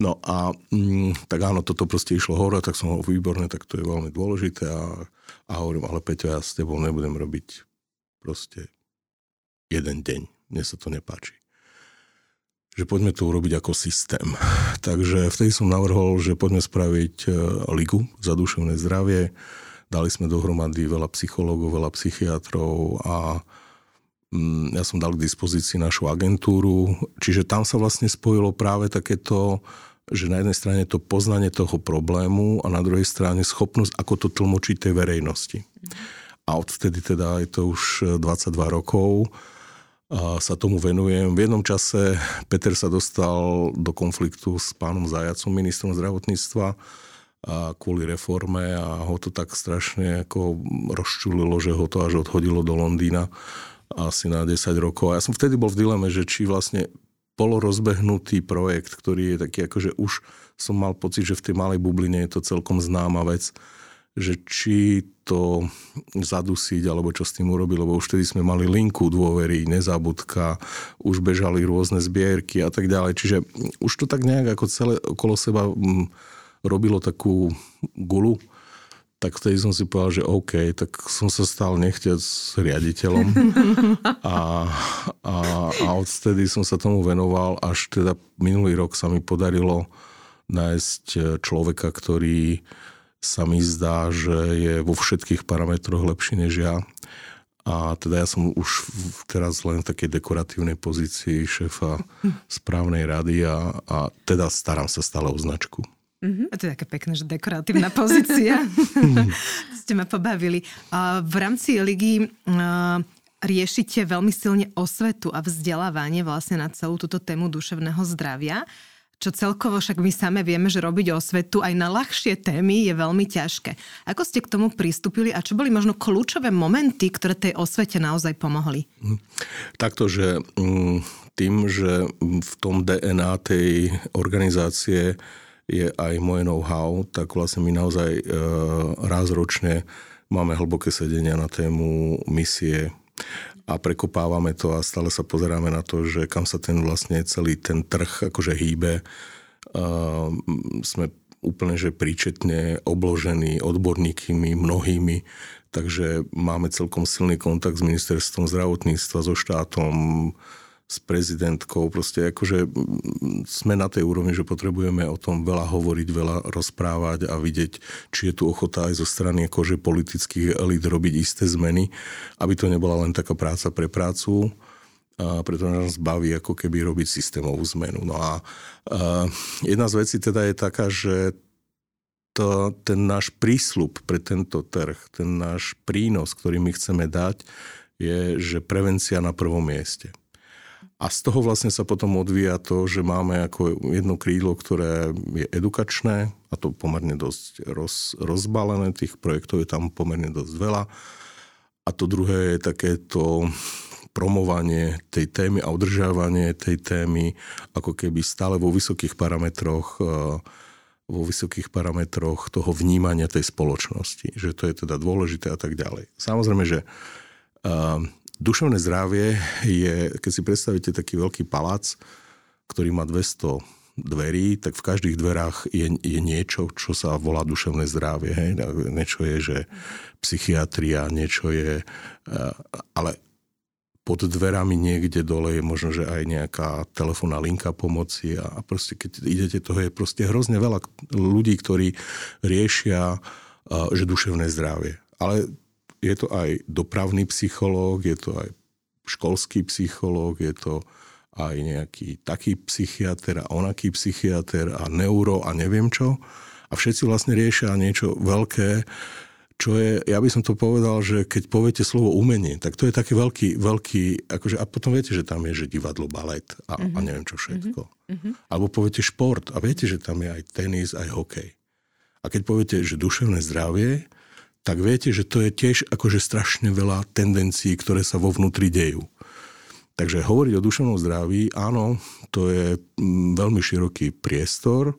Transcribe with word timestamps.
No 0.00 0.16
a 0.24 0.56
mm, 0.72 1.28
tak 1.28 1.44
áno, 1.44 1.60
toto 1.60 1.84
proste 1.84 2.16
išlo 2.16 2.40
hore, 2.40 2.64
tak 2.64 2.72
som 2.72 2.96
ho 2.96 3.04
výborné, 3.04 3.52
tak 3.52 3.68
to 3.68 3.76
je 3.76 3.84
veľmi 3.84 4.08
dôležité 4.08 4.64
a, 4.64 5.04
a 5.46 5.52
hovorím, 5.60 5.84
ale 5.84 6.00
Peťo, 6.00 6.32
ja 6.32 6.40
s 6.40 6.56
tebou 6.56 6.80
nebudem 6.80 7.12
robiť 7.20 7.68
proste 8.24 8.72
jeden 9.68 10.00
deň. 10.00 10.24
Mne 10.50 10.64
sa 10.64 10.80
to 10.80 10.88
nepáči 10.88 11.40
že 12.78 12.86
poďme 12.86 13.12
to 13.12 13.28
urobiť 13.28 13.60
ako 13.60 13.76
systém. 13.76 14.24
Takže 14.86 15.28
vtedy 15.28 15.52
som 15.52 15.68
navrhol, 15.68 16.16
že 16.16 16.38
poďme 16.38 16.64
spraviť 16.64 17.16
e, 17.26 17.30
ligu 17.76 18.08
za 18.24 18.32
duševné 18.32 18.80
zdravie. 18.80 19.36
Dali 19.90 20.08
sme 20.08 20.30
dohromady 20.30 20.86
veľa 20.86 21.10
psychológov, 21.12 21.76
veľa 21.76 21.90
psychiatrov 21.92 23.02
a 23.04 23.44
mm, 24.32 24.78
ja 24.78 24.84
som 24.86 25.02
dal 25.02 25.12
k 25.18 25.24
dispozícii 25.26 25.76
našu 25.76 26.06
agentúru, 26.06 26.94
čiže 27.18 27.44
tam 27.44 27.66
sa 27.66 27.76
vlastne 27.76 28.06
spojilo 28.06 28.54
práve 28.54 28.86
takéto 28.86 29.60
že 30.10 30.30
na 30.30 30.42
jednej 30.42 30.56
strane 30.58 30.82
to 30.86 30.98
poznanie 30.98 31.48
toho 31.54 31.78
problému 31.78 32.62
a 32.62 32.68
na 32.68 32.82
druhej 32.82 33.06
strane 33.06 33.46
schopnosť, 33.46 33.94
ako 33.94 34.14
to 34.14 34.28
tlmočiť 34.30 34.76
tej 34.76 34.92
verejnosti. 34.92 35.58
A 36.50 36.58
odvtedy 36.58 36.98
teda 36.98 37.38
je 37.42 37.48
to 37.48 37.70
už 37.70 38.18
22 38.18 38.54
rokov, 38.70 39.30
a 40.10 40.42
sa 40.42 40.58
tomu 40.58 40.82
venujem. 40.82 41.38
V 41.38 41.46
jednom 41.46 41.62
čase 41.62 42.18
Peter 42.50 42.74
sa 42.74 42.90
dostal 42.90 43.70
do 43.78 43.94
konfliktu 43.94 44.58
s 44.58 44.74
pánom 44.74 45.06
Zajacom, 45.06 45.54
ministrom 45.54 45.94
zdravotníctva, 45.94 46.74
a 47.40 47.72
kvôli 47.72 48.04
reforme 48.04 48.76
a 48.76 49.00
ho 49.00 49.16
to 49.16 49.32
tak 49.32 49.56
strašne 49.56 50.28
ako 50.28 50.60
rozčulilo, 50.92 51.56
že 51.56 51.72
ho 51.72 51.88
to 51.88 52.04
až 52.04 52.20
odhodilo 52.20 52.60
do 52.60 52.76
Londýna 52.76 53.32
asi 53.96 54.28
na 54.28 54.44
10 54.44 54.60
rokov. 54.76 55.14
A 55.14 55.16
ja 55.16 55.24
som 55.24 55.32
vtedy 55.32 55.56
bol 55.56 55.72
v 55.72 55.80
dileme, 55.80 56.12
že 56.12 56.28
či 56.28 56.44
vlastne 56.44 56.92
polorozbehnutý 57.40 58.44
projekt, 58.44 58.92
ktorý 58.92 59.34
je 59.34 59.48
taký 59.48 59.64
akože 59.64 59.96
už 59.96 60.20
som 60.60 60.76
mal 60.76 60.92
pocit, 60.92 61.24
že 61.24 61.40
v 61.40 61.44
tej 61.48 61.54
malej 61.56 61.80
bubline 61.80 62.20
je 62.28 62.36
to 62.36 62.44
celkom 62.44 62.84
známa 62.84 63.24
vec, 63.24 63.48
že 64.12 64.36
či 64.44 65.08
to 65.24 65.64
zadusiť, 66.12 66.84
alebo 66.84 67.16
čo 67.16 67.24
s 67.24 67.32
tým 67.32 67.48
urobiť, 67.48 67.80
lebo 67.80 67.96
už 67.96 68.12
vtedy 68.12 68.28
sme 68.28 68.44
mali 68.44 68.68
linku 68.68 69.08
dôvery, 69.08 69.64
nezabudka, 69.64 70.60
už 71.00 71.24
bežali 71.24 71.64
rôzne 71.64 72.02
zbierky 72.02 72.60
a 72.60 72.68
tak 72.68 72.92
ďalej. 72.92 73.16
Čiže 73.16 73.36
už 73.80 73.92
to 73.94 74.04
tak 74.04 74.20
nejak 74.20 74.52
ako 74.52 74.64
celé 74.68 74.94
okolo 75.00 75.38
seba 75.38 75.64
mm, 75.64 76.12
robilo 76.66 77.00
takú 77.00 77.48
gulu 77.96 78.36
tak 79.20 79.36
vtedy 79.36 79.60
som 79.60 79.72
si 79.76 79.84
povedal, 79.84 80.24
že 80.24 80.24
OK, 80.24 80.52
tak 80.72 80.96
som 81.12 81.28
sa 81.28 81.44
stal 81.44 81.76
nechťať 81.76 82.16
s 82.16 82.56
riaditeľom 82.56 83.28
a, 84.24 84.64
a, 85.20 85.36
a 85.68 85.88
odtedy 85.92 86.48
som 86.48 86.64
sa 86.64 86.80
tomu 86.80 87.04
venoval, 87.04 87.60
až 87.60 87.92
teda 87.92 88.16
minulý 88.40 88.80
rok 88.80 88.96
sa 88.96 89.12
mi 89.12 89.20
podarilo 89.20 89.84
nájsť 90.48 91.38
človeka, 91.44 91.92
ktorý 91.92 92.64
sa 93.20 93.44
mi 93.44 93.60
zdá, 93.60 94.08
že 94.08 94.56
je 94.56 94.74
vo 94.80 94.96
všetkých 94.96 95.44
parametroch 95.44 96.00
lepší 96.00 96.40
než 96.40 96.64
ja. 96.64 96.80
A 97.68 97.92
teda 98.00 98.24
ja 98.24 98.26
som 98.26 98.56
už 98.56 98.88
teraz 99.28 99.60
len 99.68 99.84
v 99.84 99.88
takej 99.92 100.08
dekoratívnej 100.16 100.80
pozícii 100.80 101.44
šéfa 101.44 102.00
správnej 102.48 103.04
rady 103.04 103.44
a, 103.44 103.84
a 103.84 104.08
teda 104.24 104.48
starám 104.48 104.88
sa 104.88 105.04
stále 105.04 105.28
o 105.28 105.36
značku. 105.36 105.84
Mm-hmm. 106.20 106.52
A 106.52 106.54
to 106.60 106.68
je 106.68 106.72
také 106.76 106.86
pekné, 106.86 107.12
že 107.16 107.24
dekoratívna 107.24 107.88
pozícia. 107.88 108.60
Ste 109.80 109.92
ma 109.96 110.04
pobavili. 110.04 110.60
V 111.24 111.34
rámci 111.40 111.80
ligy 111.80 112.28
riešite 113.40 114.04
veľmi 114.04 114.28
silne 114.28 114.68
osvetu 114.76 115.32
a 115.32 115.40
vzdelávanie 115.40 116.20
vlastne 116.20 116.60
na 116.60 116.68
celú 116.68 117.00
túto 117.00 117.16
tému 117.16 117.48
duševného 117.48 118.04
zdravia 118.04 118.68
čo 119.20 119.28
celkovo 119.36 119.76
však 119.76 120.00
my 120.00 120.08
same 120.08 120.40
vieme, 120.40 120.72
že 120.72 120.80
robiť 120.80 121.12
osvetu 121.12 121.60
aj 121.60 121.76
na 121.76 121.92
ľahšie 121.92 122.40
témy 122.40 122.88
je 122.88 122.96
veľmi 122.96 123.28
ťažké. 123.28 123.76
Ako 124.08 124.24
ste 124.24 124.40
k 124.40 124.48
tomu 124.48 124.72
pristúpili 124.72 125.28
a 125.28 125.44
čo 125.44 125.52
boli 125.52 125.68
možno 125.68 125.92
kľúčové 125.92 126.48
momenty, 126.48 127.12
ktoré 127.12 127.36
tej 127.36 127.52
osvete 127.60 128.00
naozaj 128.00 128.40
pomohli? 128.40 128.88
Hm. 129.04 129.20
Takto, 129.76 130.08
že 130.08 130.40
mm, 130.56 131.04
tým, 131.36 131.68
že 131.68 132.08
v 132.24 132.52
tom 132.64 132.80
DNA 132.88 133.32
tej 133.44 133.92
organizácie 134.16 135.20
je 135.70 135.86
aj 135.94 136.14
moje 136.18 136.42
know-how, 136.42 137.06
tak 137.06 137.38
vlastne 137.38 137.62
my 137.62 137.70
naozaj 137.70 138.10
e, 138.18 138.22
raz 139.06 139.30
ročne 139.30 139.86
máme 140.26 140.58
hlboké 140.58 140.90
sedenia 140.90 141.38
na 141.38 141.46
tému 141.46 142.18
misie 142.26 142.90
a 143.70 143.78
prekopávame 143.78 144.50
to 144.58 144.74
a 144.74 144.82
stále 144.82 145.14
sa 145.14 145.22
pozeráme 145.22 145.70
na 145.70 145.86
to, 145.86 146.02
že 146.02 146.26
kam 146.26 146.42
sa 146.42 146.58
ten 146.58 146.82
vlastne 146.82 147.22
celý 147.22 147.54
ten 147.54 147.86
trh 147.86 148.34
akože 148.34 148.52
hýbe. 148.58 148.98
E, 148.98 149.02
sme 150.82 151.14
úplne 151.40 151.78
že 151.78 151.94
príčetne 151.94 152.84
obložení 152.84 153.64
odborníkmi, 153.64 154.52
mnohými, 154.58 155.24
takže 155.72 156.26
máme 156.34 156.68
celkom 156.68 157.08
silný 157.08 157.40
kontakt 157.40 157.80
s 157.80 157.86
ministerstvom 157.86 158.50
zdravotníctva, 158.50 159.18
so 159.24 159.32
štátom, 159.38 159.94
s 160.90 160.98
prezidentkou. 160.98 161.86
Proste 161.86 162.34
akože 162.34 162.66
sme 163.46 163.78
na 163.78 163.86
tej 163.86 164.02
úrovni, 164.02 164.34
že 164.34 164.42
potrebujeme 164.42 165.06
o 165.06 165.14
tom 165.14 165.46
veľa 165.46 165.70
hovoriť, 165.70 166.08
veľa 166.10 166.36
rozprávať 166.50 167.30
a 167.30 167.38
vidieť, 167.38 167.78
či 168.10 168.34
je 168.34 168.34
tu 168.34 168.50
ochota 168.50 168.90
aj 168.90 168.98
zo 168.98 169.06
strany 169.06 169.46
akože 169.46 169.78
politických 169.78 170.58
elít 170.58 170.82
robiť 170.82 171.14
isté 171.14 171.46
zmeny, 171.46 171.94
aby 172.42 172.58
to 172.58 172.66
nebola 172.66 173.06
len 173.06 173.14
taká 173.14 173.38
práca 173.38 173.70
pre 173.70 173.86
prácu, 173.86 174.50
a 175.20 175.44
preto 175.44 175.68
nás 175.68 176.00
baví 176.00 176.32
ako 176.32 176.56
keby 176.56 176.80
robiť 176.80 177.04
systémovú 177.04 177.60
zmenu. 177.76 178.08
No 178.08 178.16
a, 178.16 178.40
a 178.88 179.28
jedna 179.60 179.84
z 179.84 179.94
vecí 180.00 180.16
teda 180.16 180.48
je 180.48 180.54
taká, 180.56 180.88
že 180.88 181.36
to, 182.32 182.72
ten 182.88 183.04
náš 183.04 183.28
prísľub 183.36 184.00
pre 184.08 184.16
tento 184.16 184.64
trh, 184.64 184.96
ten 185.12 185.36
náš 185.36 185.76
prínos, 185.84 186.32
ktorý 186.32 186.56
my 186.56 186.72
chceme 186.72 187.04
dať, 187.04 187.44
je, 188.00 188.40
že 188.40 188.64
prevencia 188.64 189.20
na 189.20 189.36
prvom 189.36 189.60
mieste. 189.60 190.08
A 191.00 191.08
z 191.08 191.24
toho 191.24 191.40
vlastne 191.40 191.72
sa 191.72 191.88
potom 191.88 192.20
odvíja 192.20 192.60
to, 192.60 192.84
že 192.84 193.00
máme 193.00 193.48
ako 193.48 193.80
jedno 193.88 194.20
krídlo, 194.20 194.52
ktoré 194.52 195.16
je 195.32 195.48
edukačné 195.48 196.28
a 196.28 196.54
to 196.60 196.76
pomerne 196.76 197.16
dosť 197.16 197.64
roz, 197.72 198.12
rozbalené, 198.20 198.92
tých 198.92 199.16
projektov 199.16 199.64
je 199.64 199.68
tam 199.72 199.88
pomerne 199.88 200.28
dosť 200.28 200.54
veľa. 200.60 200.84
A 201.88 201.90
to 201.96 202.04
druhé 202.04 202.54
je 202.54 202.68
takéto 202.68 203.48
promovanie 204.12 205.00
tej 205.08 205.32
témy 205.32 205.64
a 205.64 205.72
udržávanie 205.72 206.52
tej 206.52 206.76
témy 206.82 207.32
ako 207.72 207.96
keby 207.96 208.20
stále 208.20 208.60
vo 208.60 208.68
vysokých 208.68 209.16
parametroch 209.16 210.02
eh, 210.04 210.36
vo 211.10 211.26
vysokých 211.26 211.74
parametroch 211.74 212.54
toho 212.54 212.70
vnímania 212.70 213.26
tej 213.26 213.42
spoločnosti, 213.50 214.30
že 214.38 214.54
to 214.54 214.70
je 214.70 214.86
teda 214.86 214.94
dôležité 214.94 215.50
a 215.50 215.58
tak 215.58 215.74
ďalej. 215.74 216.06
Samozrejme, 216.14 216.62
že 216.68 216.84
eh, 216.84 217.98
Duševné 218.40 218.80
zdravie 218.80 219.36
je, 219.68 220.16
keď 220.16 220.30
si 220.32 220.40
predstavíte 220.40 220.90
taký 220.96 221.20
veľký 221.20 221.44
palác, 221.44 222.00
ktorý 222.72 222.88
má 222.88 223.04
200 223.04 223.60
dverí, 224.00 224.56
tak 224.56 224.80
v 224.80 224.86
každých 224.86 225.16
dverách 225.20 225.68
je, 225.76 225.92
je 226.00 226.20
niečo, 226.24 226.72
čo 226.72 226.96
sa 226.96 227.20
volá 227.20 227.44
duševné 227.44 227.84
zdravie. 227.84 228.32
Hej? 228.32 228.50
Niečo 228.88 229.28
je, 229.28 229.36
že 229.40 229.58
psychiatria, 230.24 231.12
niečo 231.12 231.52
je... 231.52 231.84
Eh, 231.84 232.54
ale 232.96 233.20
pod 234.08 234.24
dverami 234.24 234.74
niekde 234.74 235.20
dole 235.20 235.60
je 235.60 235.62
možno, 235.62 235.92
že 235.92 236.08
aj 236.08 236.22
nejaká 236.24 236.70
telefónna 236.96 237.38
linka 237.38 237.76
pomoci 237.76 238.40
a 238.40 238.64
proste 238.64 238.96
keď 238.96 239.20
idete, 239.22 239.60
toho 239.60 239.84
je 239.84 239.92
proste 239.92 240.24
hrozne 240.24 240.56
veľa 240.56 240.80
ľudí, 241.12 241.54
ktorí 241.60 241.92
riešia, 242.40 243.20
eh, 243.20 243.88
že 243.92 244.08
duševné 244.08 244.48
zdravie. 244.48 244.96
Ale 245.20 245.52
je 246.00 246.14
to 246.16 246.26
aj 246.32 246.64
dopravný 246.64 247.28
psychológ, 247.28 248.08
je 248.08 248.16
to 248.16 248.30
aj 248.36 248.48
školský 249.04 249.64
psychológ, 249.68 250.40
je 250.40 250.52
to 250.56 250.74
aj 251.36 251.56
nejaký 251.56 252.20
taký 252.26 252.58
psychiatr 252.58 253.44
a 253.44 253.50
onaký 253.52 253.92
psychiatr 253.94 254.74
a 254.76 254.88
neuro 254.90 255.44
a 255.46 255.54
neviem 255.56 255.88
čo. 255.88 256.18
A 256.70 256.78
všetci 256.78 257.06
vlastne 257.06 257.34
riešia 257.34 257.74
niečo 257.74 258.14
veľké, 258.18 258.86
čo 259.60 259.76
je, 259.76 260.00
ja 260.08 260.16
by 260.16 260.28
som 260.32 260.40
to 260.40 260.56
povedal, 260.56 261.04
že 261.04 261.28
keď 261.28 261.52
poviete 261.52 261.84
slovo 261.84 262.16
umenie, 262.16 262.56
tak 262.56 262.80
to 262.80 262.88
je 262.88 262.96
taký 262.96 263.12
veľký, 263.12 263.60
veľký, 263.60 264.32
akože, 264.32 264.56
a 264.56 264.64
potom 264.64 264.96
viete, 264.96 265.12
že 265.12 265.20
tam 265.20 265.44
je, 265.44 265.52
že 265.52 265.66
divadlo, 265.68 266.08
balet 266.08 266.48
a, 266.64 266.80
mm-hmm. 266.80 266.96
a 266.96 266.98
mhm. 266.98 267.04
neviem 267.04 267.26
čo 267.28 267.36
všetko. 267.36 267.82
Mm-hmm. 267.84 268.32
Alebo 268.48 268.66
poviete 268.72 269.04
šport 269.04 269.52
a 269.52 269.60
viete, 269.60 269.84
že 269.84 270.00
tam 270.00 270.24
je 270.24 270.32
aj 270.32 270.42
tenis, 270.56 270.96
aj 270.96 271.12
hokej. 271.12 271.52
A 272.24 272.26
keď 272.32 272.40
poviete, 272.48 272.76
že 272.80 272.96
duševné 272.96 273.44
zdravie, 273.44 274.08
tak 274.60 274.76
viete, 274.80 275.08
že 275.10 275.24
to 275.24 275.40
je 275.40 275.50
tiež 275.50 275.88
akože 275.88 276.20
strašne 276.20 276.68
veľa 276.68 277.08
tendencií, 277.16 277.72
ktoré 277.80 278.04
sa 278.04 278.20
vo 278.20 278.28
vnútri 278.28 278.68
dejú. 278.68 279.08
Takže 279.96 280.24
hovoriť 280.24 280.54
o 280.56 280.64
duševnom 280.64 280.96
zdraví, 280.96 281.52
áno, 281.52 282.00
to 282.32 282.48
je 282.48 282.66
mm, 282.76 283.36
veľmi 283.36 283.60
široký 283.60 284.16
priestor, 284.16 284.96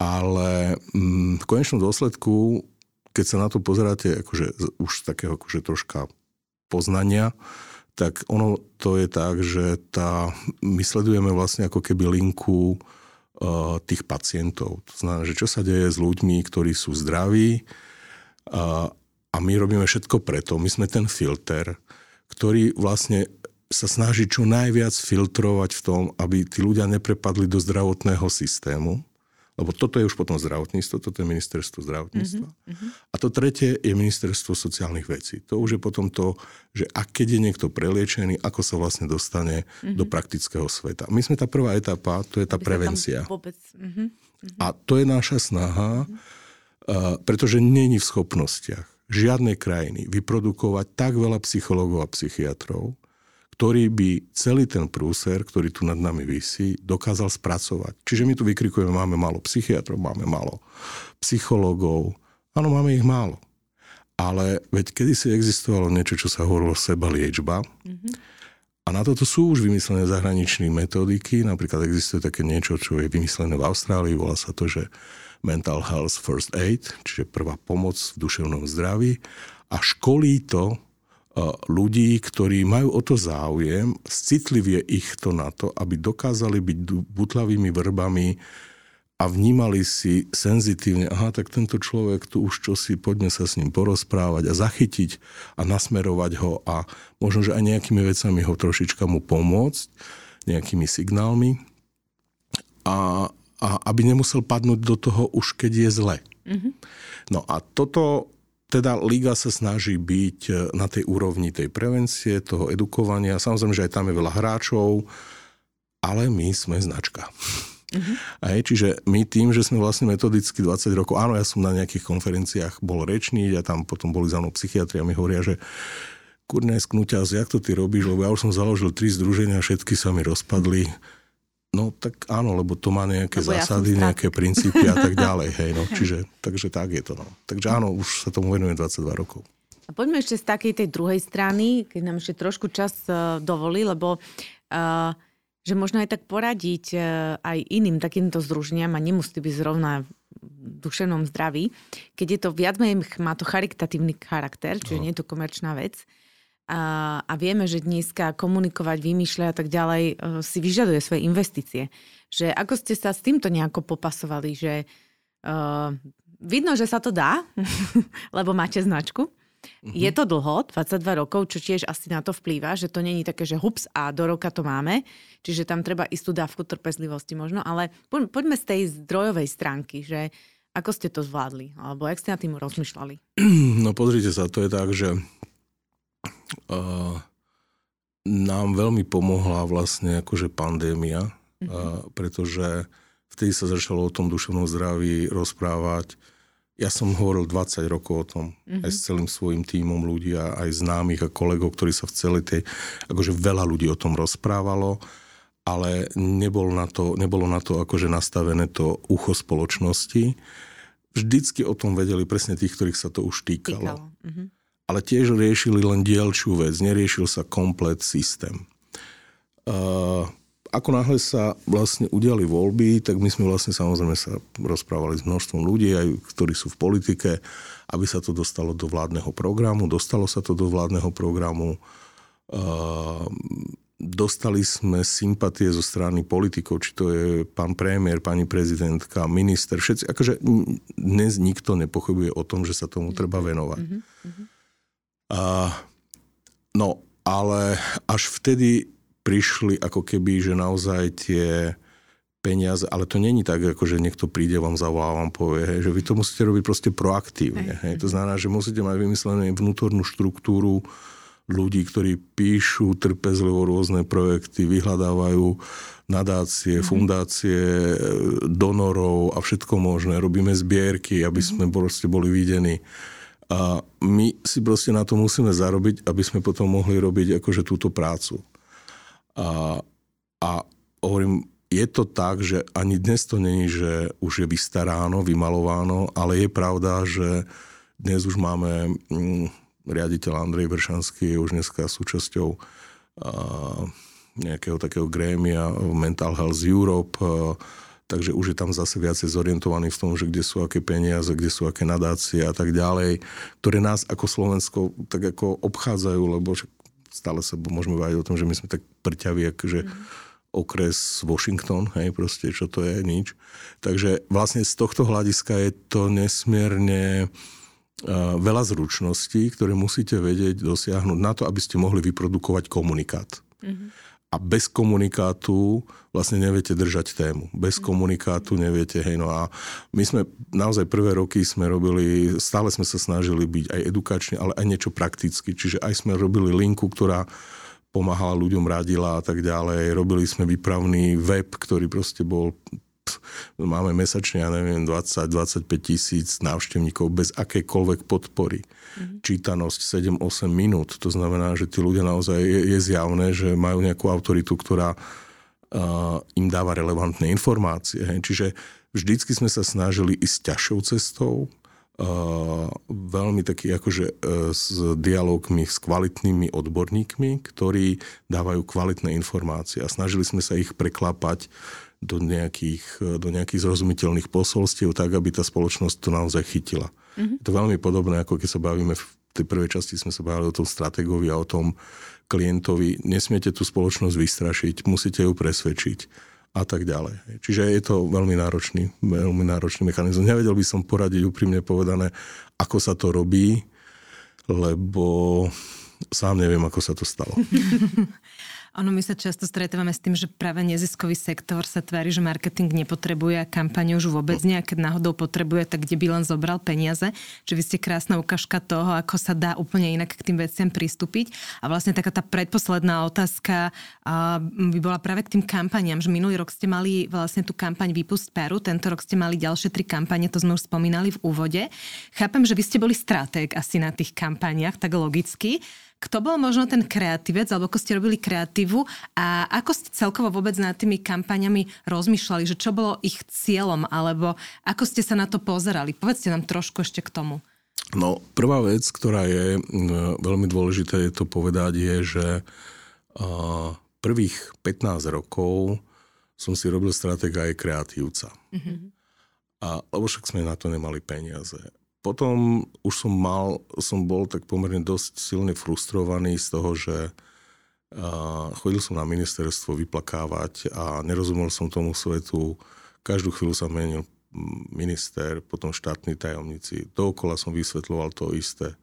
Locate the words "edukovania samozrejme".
112.74-113.70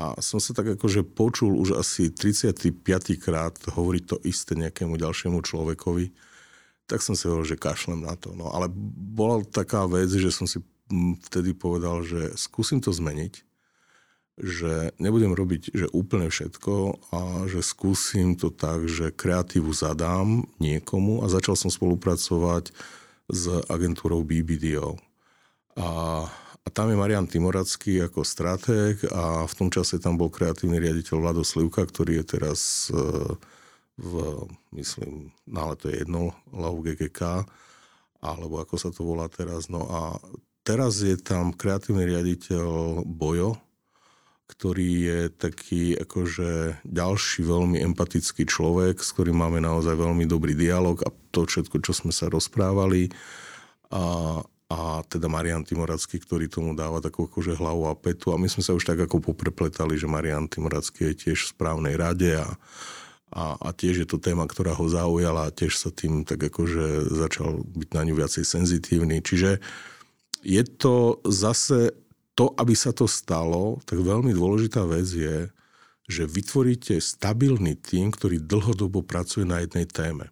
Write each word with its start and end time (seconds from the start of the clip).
A 0.00 0.16
som 0.24 0.40
sa 0.40 0.56
tak 0.56 0.80
akože 0.80 1.04
počul 1.04 1.60
už 1.60 1.76
asi 1.76 2.08
35. 2.08 2.72
krát 3.20 3.52
hovoriť 3.68 4.02
to 4.08 4.16
isté 4.24 4.56
nejakému 4.56 4.96
ďalšiemu 4.96 5.44
človekovi. 5.44 6.08
Tak 6.88 7.04
som 7.04 7.12
si 7.12 7.28
hovoril, 7.28 7.52
že 7.52 7.60
kašlem 7.60 8.00
na 8.00 8.16
to. 8.16 8.32
No 8.32 8.48
ale 8.48 8.72
bola 8.72 9.44
taká 9.44 9.84
vec, 9.84 10.08
že 10.08 10.32
som 10.32 10.48
si 10.48 10.62
vtedy 11.24 11.52
povedal, 11.52 12.02
že 12.04 12.34
skúsim 12.34 12.80
to 12.80 12.92
zmeniť, 12.92 13.48
že 14.38 14.94
nebudem 15.02 15.34
robiť 15.34 15.74
že 15.74 15.86
úplne 15.90 16.30
všetko 16.30 16.74
a 17.10 17.50
že 17.50 17.58
skúsim 17.58 18.38
to 18.38 18.54
tak, 18.54 18.86
že 18.86 19.10
kreatívu 19.10 19.74
zadám 19.74 20.46
niekomu 20.62 21.26
a 21.26 21.30
začal 21.30 21.58
som 21.58 21.74
spolupracovať 21.74 22.70
s 23.28 23.44
agentúrou 23.66 24.22
BBDO. 24.22 24.96
A, 25.74 25.88
a 26.62 26.68
tam 26.70 26.88
je 26.88 26.96
Marian 26.96 27.26
Timoracký 27.26 27.98
ako 28.06 28.22
stratég 28.22 29.02
a 29.10 29.44
v 29.44 29.54
tom 29.58 29.68
čase 29.74 29.98
tam 29.98 30.14
bol 30.14 30.30
kreatívny 30.30 30.78
riaditeľ 30.78 31.16
Vlado 31.18 31.42
Slivka, 31.42 31.82
ktorý 31.82 32.22
je 32.22 32.24
teraz 32.38 32.88
e, 32.88 32.98
v, 33.98 34.12
myslím, 34.78 35.34
no 35.50 35.58
ale 35.68 35.74
to 35.74 35.90
je 35.90 36.06
jedno, 36.06 36.30
LAU 36.54 36.78
GGK, 36.86 37.42
alebo 38.22 38.62
ako 38.62 38.74
sa 38.78 38.90
to 38.94 39.02
volá 39.02 39.26
teraz. 39.26 39.66
No 39.66 39.86
a 39.86 40.00
teraz 40.68 41.00
je 41.00 41.16
tam 41.16 41.56
kreatívny 41.56 42.04
riaditeľ 42.04 43.00
Bojo, 43.08 43.56
ktorý 44.52 44.90
je 45.08 45.20
taký 45.32 45.96
akože 45.96 46.84
ďalší 46.84 47.40
veľmi 47.48 47.80
empatický 47.88 48.44
človek, 48.44 49.00
s 49.00 49.16
ktorým 49.16 49.40
máme 49.40 49.64
naozaj 49.64 49.96
veľmi 49.96 50.28
dobrý 50.28 50.52
dialog 50.52 51.00
a 51.00 51.12
to 51.32 51.48
všetko, 51.48 51.80
čo 51.80 51.96
sme 51.96 52.12
sa 52.12 52.28
rozprávali. 52.28 53.08
A, 53.88 54.36
a 54.68 54.78
teda 55.08 55.32
Marian 55.32 55.64
Timoracký, 55.64 56.20
ktorý 56.20 56.52
tomu 56.52 56.76
dáva 56.76 57.00
takú 57.00 57.24
akože 57.24 57.56
hlavu 57.56 57.88
a 57.88 57.96
petu. 57.96 58.36
A 58.36 58.40
my 58.40 58.52
sme 58.52 58.60
sa 58.60 58.76
už 58.76 58.84
tak 58.84 59.00
ako 59.00 59.24
poprepletali, 59.24 59.96
že 59.96 60.04
Marian 60.04 60.52
Timoracký 60.52 61.12
je 61.12 61.32
tiež 61.32 61.48
v 61.48 61.52
správnej 61.56 61.96
rade 61.96 62.36
a, 62.36 62.48
a, 63.32 63.56
a 63.56 63.68
tiež 63.72 64.04
je 64.04 64.08
to 64.08 64.20
téma, 64.20 64.44
ktorá 64.44 64.76
ho 64.76 64.84
zaujala 64.84 65.48
a 65.48 65.54
tiež 65.54 65.80
sa 65.80 65.88
tým 65.88 66.28
tak 66.28 66.44
akože 66.44 67.08
začal 67.08 67.64
byť 67.64 67.88
na 67.96 68.02
ňu 68.04 68.14
viacej 68.20 68.44
senzitívny. 68.44 69.20
Čiže 69.24 69.60
uh, 69.60 69.96
je 70.42 70.62
to 70.64 71.18
zase 71.26 71.92
to, 72.38 72.54
aby 72.54 72.74
sa 72.78 72.94
to 72.94 73.10
stalo, 73.10 73.82
tak 73.82 73.98
veľmi 73.98 74.30
dôležitá 74.30 74.86
vec 74.86 75.10
je, 75.10 75.50
že 76.08 76.24
vytvoríte 76.24 76.96
stabilný 77.02 77.76
tým, 77.76 78.14
ktorý 78.14 78.40
dlhodobo 78.40 79.04
pracuje 79.04 79.44
na 79.44 79.60
jednej 79.60 79.84
téme. 79.84 80.30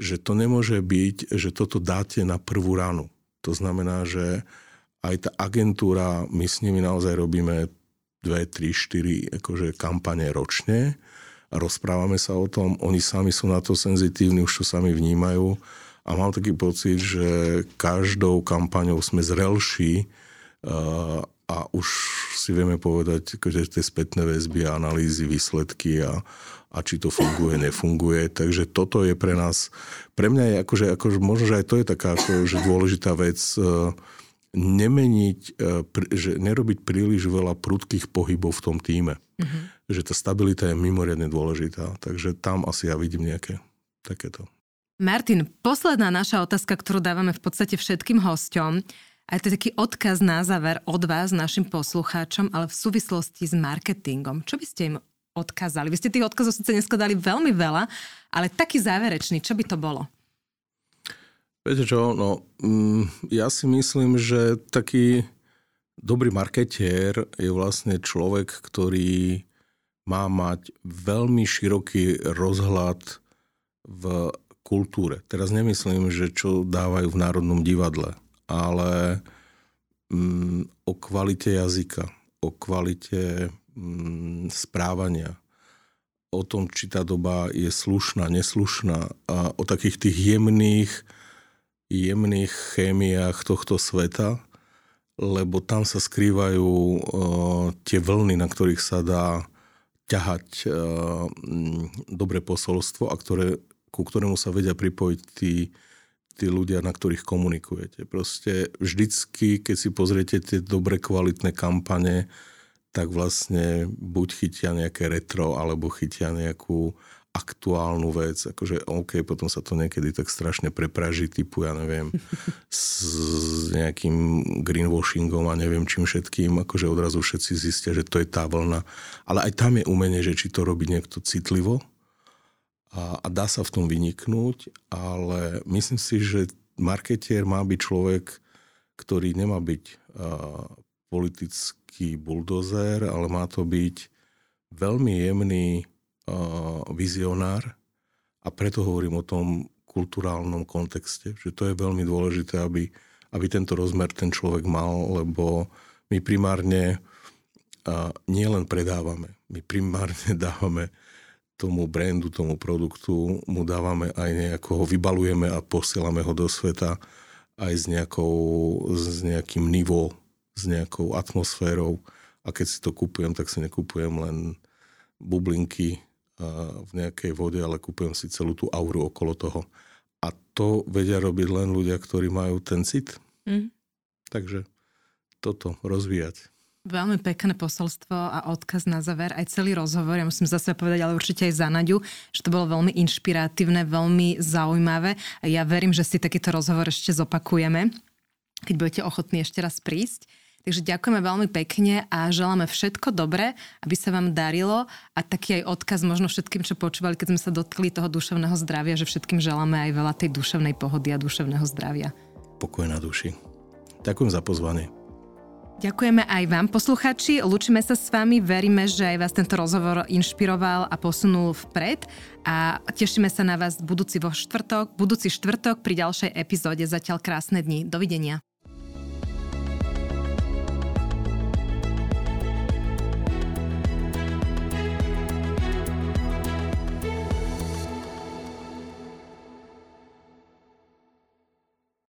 Že 0.00 0.16
to 0.24 0.32
nemôže 0.32 0.78
byť, 0.80 1.36
že 1.36 1.52
toto 1.52 1.78
dáte 1.78 2.24
na 2.24 2.40
prvú 2.40 2.74
ranu. 2.74 3.12
To 3.44 3.52
znamená, 3.52 4.08
že 4.08 4.42
aj 5.04 5.28
tá 5.28 5.30
agentúra, 5.36 6.24
my 6.28 6.44
s 6.44 6.60
nimi 6.64 6.80
naozaj 6.80 7.16
robíme 7.16 7.68
2, 8.24 8.48
3, 8.48 9.36
4 9.36 9.40
akože 9.40 9.76
kampane 9.76 10.28
ročne 10.32 10.96
a 11.48 11.56
rozprávame 11.56 12.20
sa 12.20 12.36
o 12.36 12.48
tom, 12.48 12.76
oni 12.84 13.00
sami 13.00 13.32
sú 13.32 13.48
na 13.48 13.64
to 13.64 13.72
senzitívni, 13.72 14.44
už 14.44 14.60
to 14.60 14.64
sami 14.64 14.92
vnímajú 14.92 15.56
a 16.10 16.18
mám 16.18 16.34
taký 16.34 16.50
pocit, 16.58 16.98
že 16.98 17.62
každou 17.78 18.42
kampaňou 18.42 18.98
sme 18.98 19.22
zrelší 19.22 20.10
a 21.50 21.56
už 21.70 21.86
si 22.34 22.50
vieme 22.50 22.82
povedať, 22.82 23.38
že 23.38 23.78
tie 23.78 23.82
spätné 23.82 24.26
väzby 24.26 24.66
a 24.66 24.74
analýzy, 24.74 25.30
výsledky 25.30 26.02
a, 26.02 26.18
a 26.70 26.78
či 26.82 26.98
to 26.98 27.14
funguje, 27.14 27.62
nefunguje. 27.62 28.26
Takže 28.26 28.66
toto 28.70 29.06
je 29.06 29.14
pre 29.14 29.38
nás, 29.38 29.70
pre 30.18 30.30
mňa 30.30 30.44
je 30.46 30.56
akože, 30.66 30.86
akože 30.98 31.18
možno, 31.22 31.44
že 31.46 31.58
aj 31.62 31.66
to 31.66 31.74
je 31.78 31.86
taká 31.86 32.18
akože 32.18 32.58
dôležitá 32.66 33.14
vec, 33.18 33.38
e, 33.58 33.62
nemeniť, 34.54 35.40
e, 35.58 35.82
že 36.14 36.38
nerobiť 36.38 36.86
príliš 36.86 37.26
veľa 37.26 37.58
prudkých 37.58 38.10
pohybov 38.10 38.54
v 38.58 38.64
tom 38.66 38.76
týme. 38.78 39.18
Mm-hmm. 39.42 39.62
Že 39.90 40.00
tá 40.06 40.14
stabilita 40.14 40.70
je 40.70 40.78
mimoriadne 40.78 41.26
dôležitá. 41.26 41.98
Takže 41.98 42.38
tam 42.38 42.62
asi 42.66 42.90
ja 42.90 42.94
vidím 42.94 43.26
nejaké 43.26 43.58
takéto. 44.06 44.46
Martin, 45.00 45.48
posledná 45.64 46.12
naša 46.12 46.44
otázka, 46.44 46.76
ktorú 46.76 47.00
dávame 47.00 47.32
v 47.32 47.40
podstate 47.40 47.80
všetkým 47.80 48.20
hosťom, 48.20 48.84
a 49.24 49.40
to 49.40 49.48
je 49.48 49.56
taký 49.56 49.70
odkaz 49.72 50.20
na 50.20 50.44
záver 50.44 50.84
od 50.84 51.00
vás, 51.08 51.32
našim 51.32 51.64
poslucháčom, 51.64 52.52
ale 52.52 52.68
v 52.68 52.76
súvislosti 52.76 53.48
s 53.48 53.56
marketingom. 53.56 54.44
Čo 54.44 54.60
by 54.60 54.66
ste 54.68 54.82
im 54.92 54.96
odkázali? 55.32 55.88
Vy 55.88 55.96
ste 55.96 56.12
tých 56.12 56.28
odkazov 56.28 56.52
síce 56.52 56.76
dneska 56.76 57.00
dali 57.00 57.16
veľmi 57.16 57.48
veľa, 57.48 57.88
ale 58.28 58.52
taký 58.52 58.76
záverečný, 58.76 59.40
čo 59.40 59.56
by 59.56 59.64
to 59.64 59.80
bolo? 59.80 60.04
Viete 61.64 61.88
čo, 61.88 62.12
no, 62.12 62.44
mm, 62.60 63.32
ja 63.32 63.48
si 63.48 63.64
myslím, 63.72 64.20
že 64.20 64.60
taký 64.68 65.24
dobrý 65.96 66.28
marketier 66.28 67.24
je 67.40 67.48
vlastne 67.48 67.96
človek, 67.96 68.52
ktorý 68.52 69.48
má 70.04 70.28
mať 70.28 70.76
veľmi 70.84 71.48
široký 71.48 72.20
rozhľad 72.36 73.00
v 73.88 74.28
kultúre. 74.70 75.26
Teraz 75.26 75.50
nemyslím, 75.50 76.14
že 76.14 76.30
čo 76.30 76.62
dávajú 76.62 77.10
v 77.10 77.20
Národnom 77.20 77.66
divadle, 77.66 78.14
ale 78.46 79.18
mm, 80.14 80.86
o 80.86 80.92
kvalite 80.94 81.58
jazyka, 81.58 82.06
o 82.38 82.54
kvalite 82.54 83.50
mm, 83.74 84.54
správania, 84.54 85.34
o 86.30 86.46
tom, 86.46 86.70
či 86.70 86.86
tá 86.86 87.02
doba 87.02 87.50
je 87.50 87.66
slušná, 87.66 88.30
neslušná 88.30 89.10
a 89.26 89.50
o 89.58 89.62
takých 89.66 89.98
tých 89.98 90.38
jemných, 90.38 90.92
jemných 91.90 92.54
chémiách 92.78 93.42
tohto 93.42 93.82
sveta, 93.82 94.38
lebo 95.18 95.58
tam 95.58 95.82
sa 95.82 95.98
skrývajú 95.98 96.70
uh, 96.70 97.66
tie 97.82 97.98
vlny, 97.98 98.38
na 98.38 98.46
ktorých 98.46 98.78
sa 98.78 99.02
dá 99.02 99.42
ťahať 100.06 100.70
uh, 100.70 101.26
dobré 102.06 102.38
posolstvo 102.38 103.10
a 103.10 103.18
ktoré, 103.18 103.58
ku 103.90 104.06
ktorému 104.06 104.38
sa 104.38 104.54
vedia 104.54 104.72
pripojiť 104.72 105.20
tí, 105.34 105.74
tí 106.38 106.46
ľudia, 106.46 106.80
na 106.80 106.94
ktorých 106.94 107.26
komunikujete. 107.26 108.06
Proste 108.06 108.72
vždycky, 108.80 109.60
keď 109.60 109.76
si 109.76 109.88
pozriete 109.92 110.36
tie 110.40 110.58
dobre 110.62 110.96
kvalitné 110.96 111.52
kampane, 111.52 112.30
tak 112.90 113.12
vlastne 113.12 113.86
buď 113.86 114.28
chytia 114.34 114.70
nejaké 114.74 115.06
retro, 115.06 115.58
alebo 115.58 115.92
chytia 115.92 116.34
nejakú 116.34 116.96
aktuálnu 117.30 118.10
vec, 118.10 118.42
akože 118.42 118.90
OK, 118.90 119.22
potom 119.22 119.46
sa 119.46 119.62
to 119.62 119.78
niekedy 119.78 120.10
tak 120.10 120.26
strašne 120.26 120.74
prepraží, 120.74 121.30
typu, 121.30 121.62
ja 121.62 121.78
neviem, 121.78 122.10
s, 122.66 123.70
nejakým 123.70 124.42
greenwashingom 124.66 125.46
a 125.46 125.54
neviem 125.54 125.86
čím 125.86 126.10
všetkým, 126.10 126.66
akože 126.66 126.90
odrazu 126.90 127.22
všetci 127.22 127.52
zistia, 127.54 127.94
že 127.94 128.02
to 128.02 128.18
je 128.18 128.26
tá 128.26 128.50
vlna. 128.50 128.82
Ale 129.30 129.46
aj 129.46 129.52
tam 129.54 129.78
je 129.78 129.86
umenie, 129.86 130.26
že 130.26 130.34
či 130.34 130.50
to 130.50 130.66
robí 130.66 130.90
niekto 130.90 131.22
citlivo 131.22 131.78
a, 132.90 133.22
a 133.22 133.28
dá 133.30 133.46
sa 133.46 133.62
v 133.62 133.70
tom 133.70 133.84
vyniknúť, 133.86 134.74
ale 134.90 135.62
myslím 135.66 135.98
si, 135.98 136.18
že 136.18 136.50
marketier 136.74 137.46
má 137.46 137.62
byť 137.62 137.78
človek, 137.78 138.24
ktorý 138.98 139.32
nemá 139.38 139.62
byť 139.62 139.84
uh, 140.18 140.66
politický 141.06 142.18
buldozer, 142.18 143.06
ale 143.06 143.30
má 143.30 143.46
to 143.46 143.62
byť 143.62 144.10
veľmi 144.74 145.22
jemný 145.22 145.66
uh, 145.82 146.82
vizionár. 146.90 147.78
A 148.40 148.48
preto 148.48 148.82
hovorím 148.82 149.20
o 149.20 149.26
tom 149.26 149.70
kulturálnom 149.86 150.66
kontexte, 150.66 151.34
že 151.38 151.50
to 151.54 151.70
je 151.70 151.74
veľmi 151.74 152.02
dôležité, 152.06 152.62
aby, 152.62 152.90
aby 153.34 153.46
tento 153.46 153.74
rozmer 153.74 154.10
ten 154.10 154.30
človek 154.34 154.66
mal, 154.66 155.22
lebo 155.22 155.70
my 156.10 156.18
primárne 156.18 156.98
uh, 157.86 158.10
nielen 158.26 158.66
predávame, 158.66 159.38
my 159.46 159.60
primárne 159.62 160.34
dávame 160.46 160.90
tomu 161.60 161.84
brandu, 161.84 162.32
tomu 162.32 162.56
produktu, 162.56 163.44
mu 163.44 163.68
dávame 163.68 164.08
aj 164.16 164.30
nejako, 164.32 164.80
ho 164.80 164.84
vybalujeme 164.88 165.52
a 165.52 165.60
posielame 165.60 166.24
ho 166.24 166.32
do 166.32 166.48
sveta 166.48 166.96
aj 167.60 167.72
s, 167.76 167.84
nejakou, 167.84 168.32
s 168.96 169.20
nejakým 169.20 169.68
nivou 169.68 170.16
s 170.60 170.68
nejakou 170.68 171.16
atmosférou 171.16 172.04
a 172.44 172.52
keď 172.52 172.66
si 172.68 172.78
to 172.84 172.92
kupujem, 172.92 173.32
tak 173.32 173.48
si 173.48 173.64
nekupujem 173.64 174.12
len 174.20 174.36
bublinky 175.16 176.00
v 176.84 176.90
nejakej 176.96 177.36
vode, 177.36 177.60
ale 177.60 177.76
kupujem 177.76 178.16
si 178.16 178.32
celú 178.32 178.56
tú 178.56 178.68
auru 178.72 179.08
okolo 179.08 179.36
toho. 179.36 179.60
A 180.24 180.32
to 180.56 180.84
vedia 180.88 181.20
robiť 181.20 181.48
len 181.52 181.68
ľudia, 181.72 182.00
ktorí 182.00 182.32
majú 182.32 182.60
ten 182.64 182.84
cit. 182.84 183.16
Mm. 183.44 183.68
Takže 184.32 184.64
toto 185.44 185.76
rozvíjať. 185.84 186.48
Veľmi 186.80 187.20
pekné 187.20 187.52
posolstvo 187.52 188.16
a 188.16 188.48
odkaz 188.48 188.88
na 188.88 189.04
záver, 189.04 189.36
aj 189.36 189.52
celý 189.52 189.76
rozhovor, 189.76 190.16
ja 190.16 190.24
musím 190.24 190.48
zase 190.48 190.72
povedať, 190.72 191.04
ale 191.04 191.12
určite 191.12 191.44
aj 191.44 191.60
za 191.60 191.68
Naďu, 191.68 192.00
že 192.32 192.40
to 192.40 192.48
bolo 192.48 192.72
veľmi 192.72 192.96
inšpiratívne, 192.96 193.84
veľmi 193.84 194.40
zaujímavé 194.40 195.20
ja 195.44 195.60
verím, 195.68 195.92
že 195.92 196.08
si 196.08 196.16
takýto 196.16 196.56
rozhovor 196.56 196.88
ešte 196.88 197.12
zopakujeme, 197.12 197.92
keď 198.64 198.74
budete 198.80 199.00
ochotní 199.04 199.44
ešte 199.44 199.60
raz 199.60 199.76
prísť. 199.84 200.24
Takže 200.60 200.84
ďakujeme 200.84 201.20
veľmi 201.24 201.48
pekne 201.52 202.04
a 202.12 202.28
želáme 202.28 202.68
všetko 202.68 203.16
dobré, 203.16 203.56
aby 203.80 203.96
sa 203.96 204.12
vám 204.12 204.36
darilo 204.36 204.84
a 205.16 205.20
taký 205.24 205.60
aj 205.60 205.72
odkaz 205.72 206.04
možno 206.04 206.28
všetkým, 206.28 206.64
čo 206.64 206.76
počúvali, 206.76 207.16
keď 207.16 207.32
sme 207.32 207.40
sa 207.40 207.48
dotkli 207.52 207.88
toho 207.88 208.12
duševného 208.12 208.56
zdravia, 208.60 208.96
že 208.96 209.08
všetkým 209.08 209.40
želáme 209.40 209.88
aj 209.88 209.90
veľa 209.96 210.12
tej 210.16 210.28
duševnej 210.36 210.76
pohody 210.76 211.16
a 211.16 211.20
duševného 211.20 211.64
zdravia. 211.64 212.12
Pokoj 212.60 212.84
na 212.84 213.00
duši. 213.00 213.32
Ďakujem 214.04 214.32
za 214.32 214.44
pozvanie. 214.44 214.99
Ďakujeme 215.80 216.28
aj 216.28 216.44
vám, 216.44 216.68
posluchači. 216.68 217.40
Lúčime 217.40 217.80
sa 217.80 217.96
s 217.96 218.12
vami, 218.12 218.36
veríme, 218.36 218.84
že 218.84 219.00
aj 219.00 219.16
vás 219.16 219.32
tento 219.32 219.56
rozhovor 219.56 220.04
inšpiroval 220.12 220.84
a 220.84 220.94
posunul 221.00 221.56
vpred 221.56 222.04
a 222.44 222.84
tešíme 222.92 223.32
sa 223.32 223.48
na 223.48 223.56
vás 223.56 223.80
budúci 223.80 224.20
vo 224.20 224.28
štvrtok, 224.28 224.92
budúci 225.00 225.32
štvrtok 225.32 225.80
pri 225.80 226.04
ďalšej 226.04 226.36
epizóde. 226.36 226.84
Zatiaľ 226.84 227.24
krásne 227.24 227.64
dni. 227.64 227.88
Dovidenia. 227.88 228.44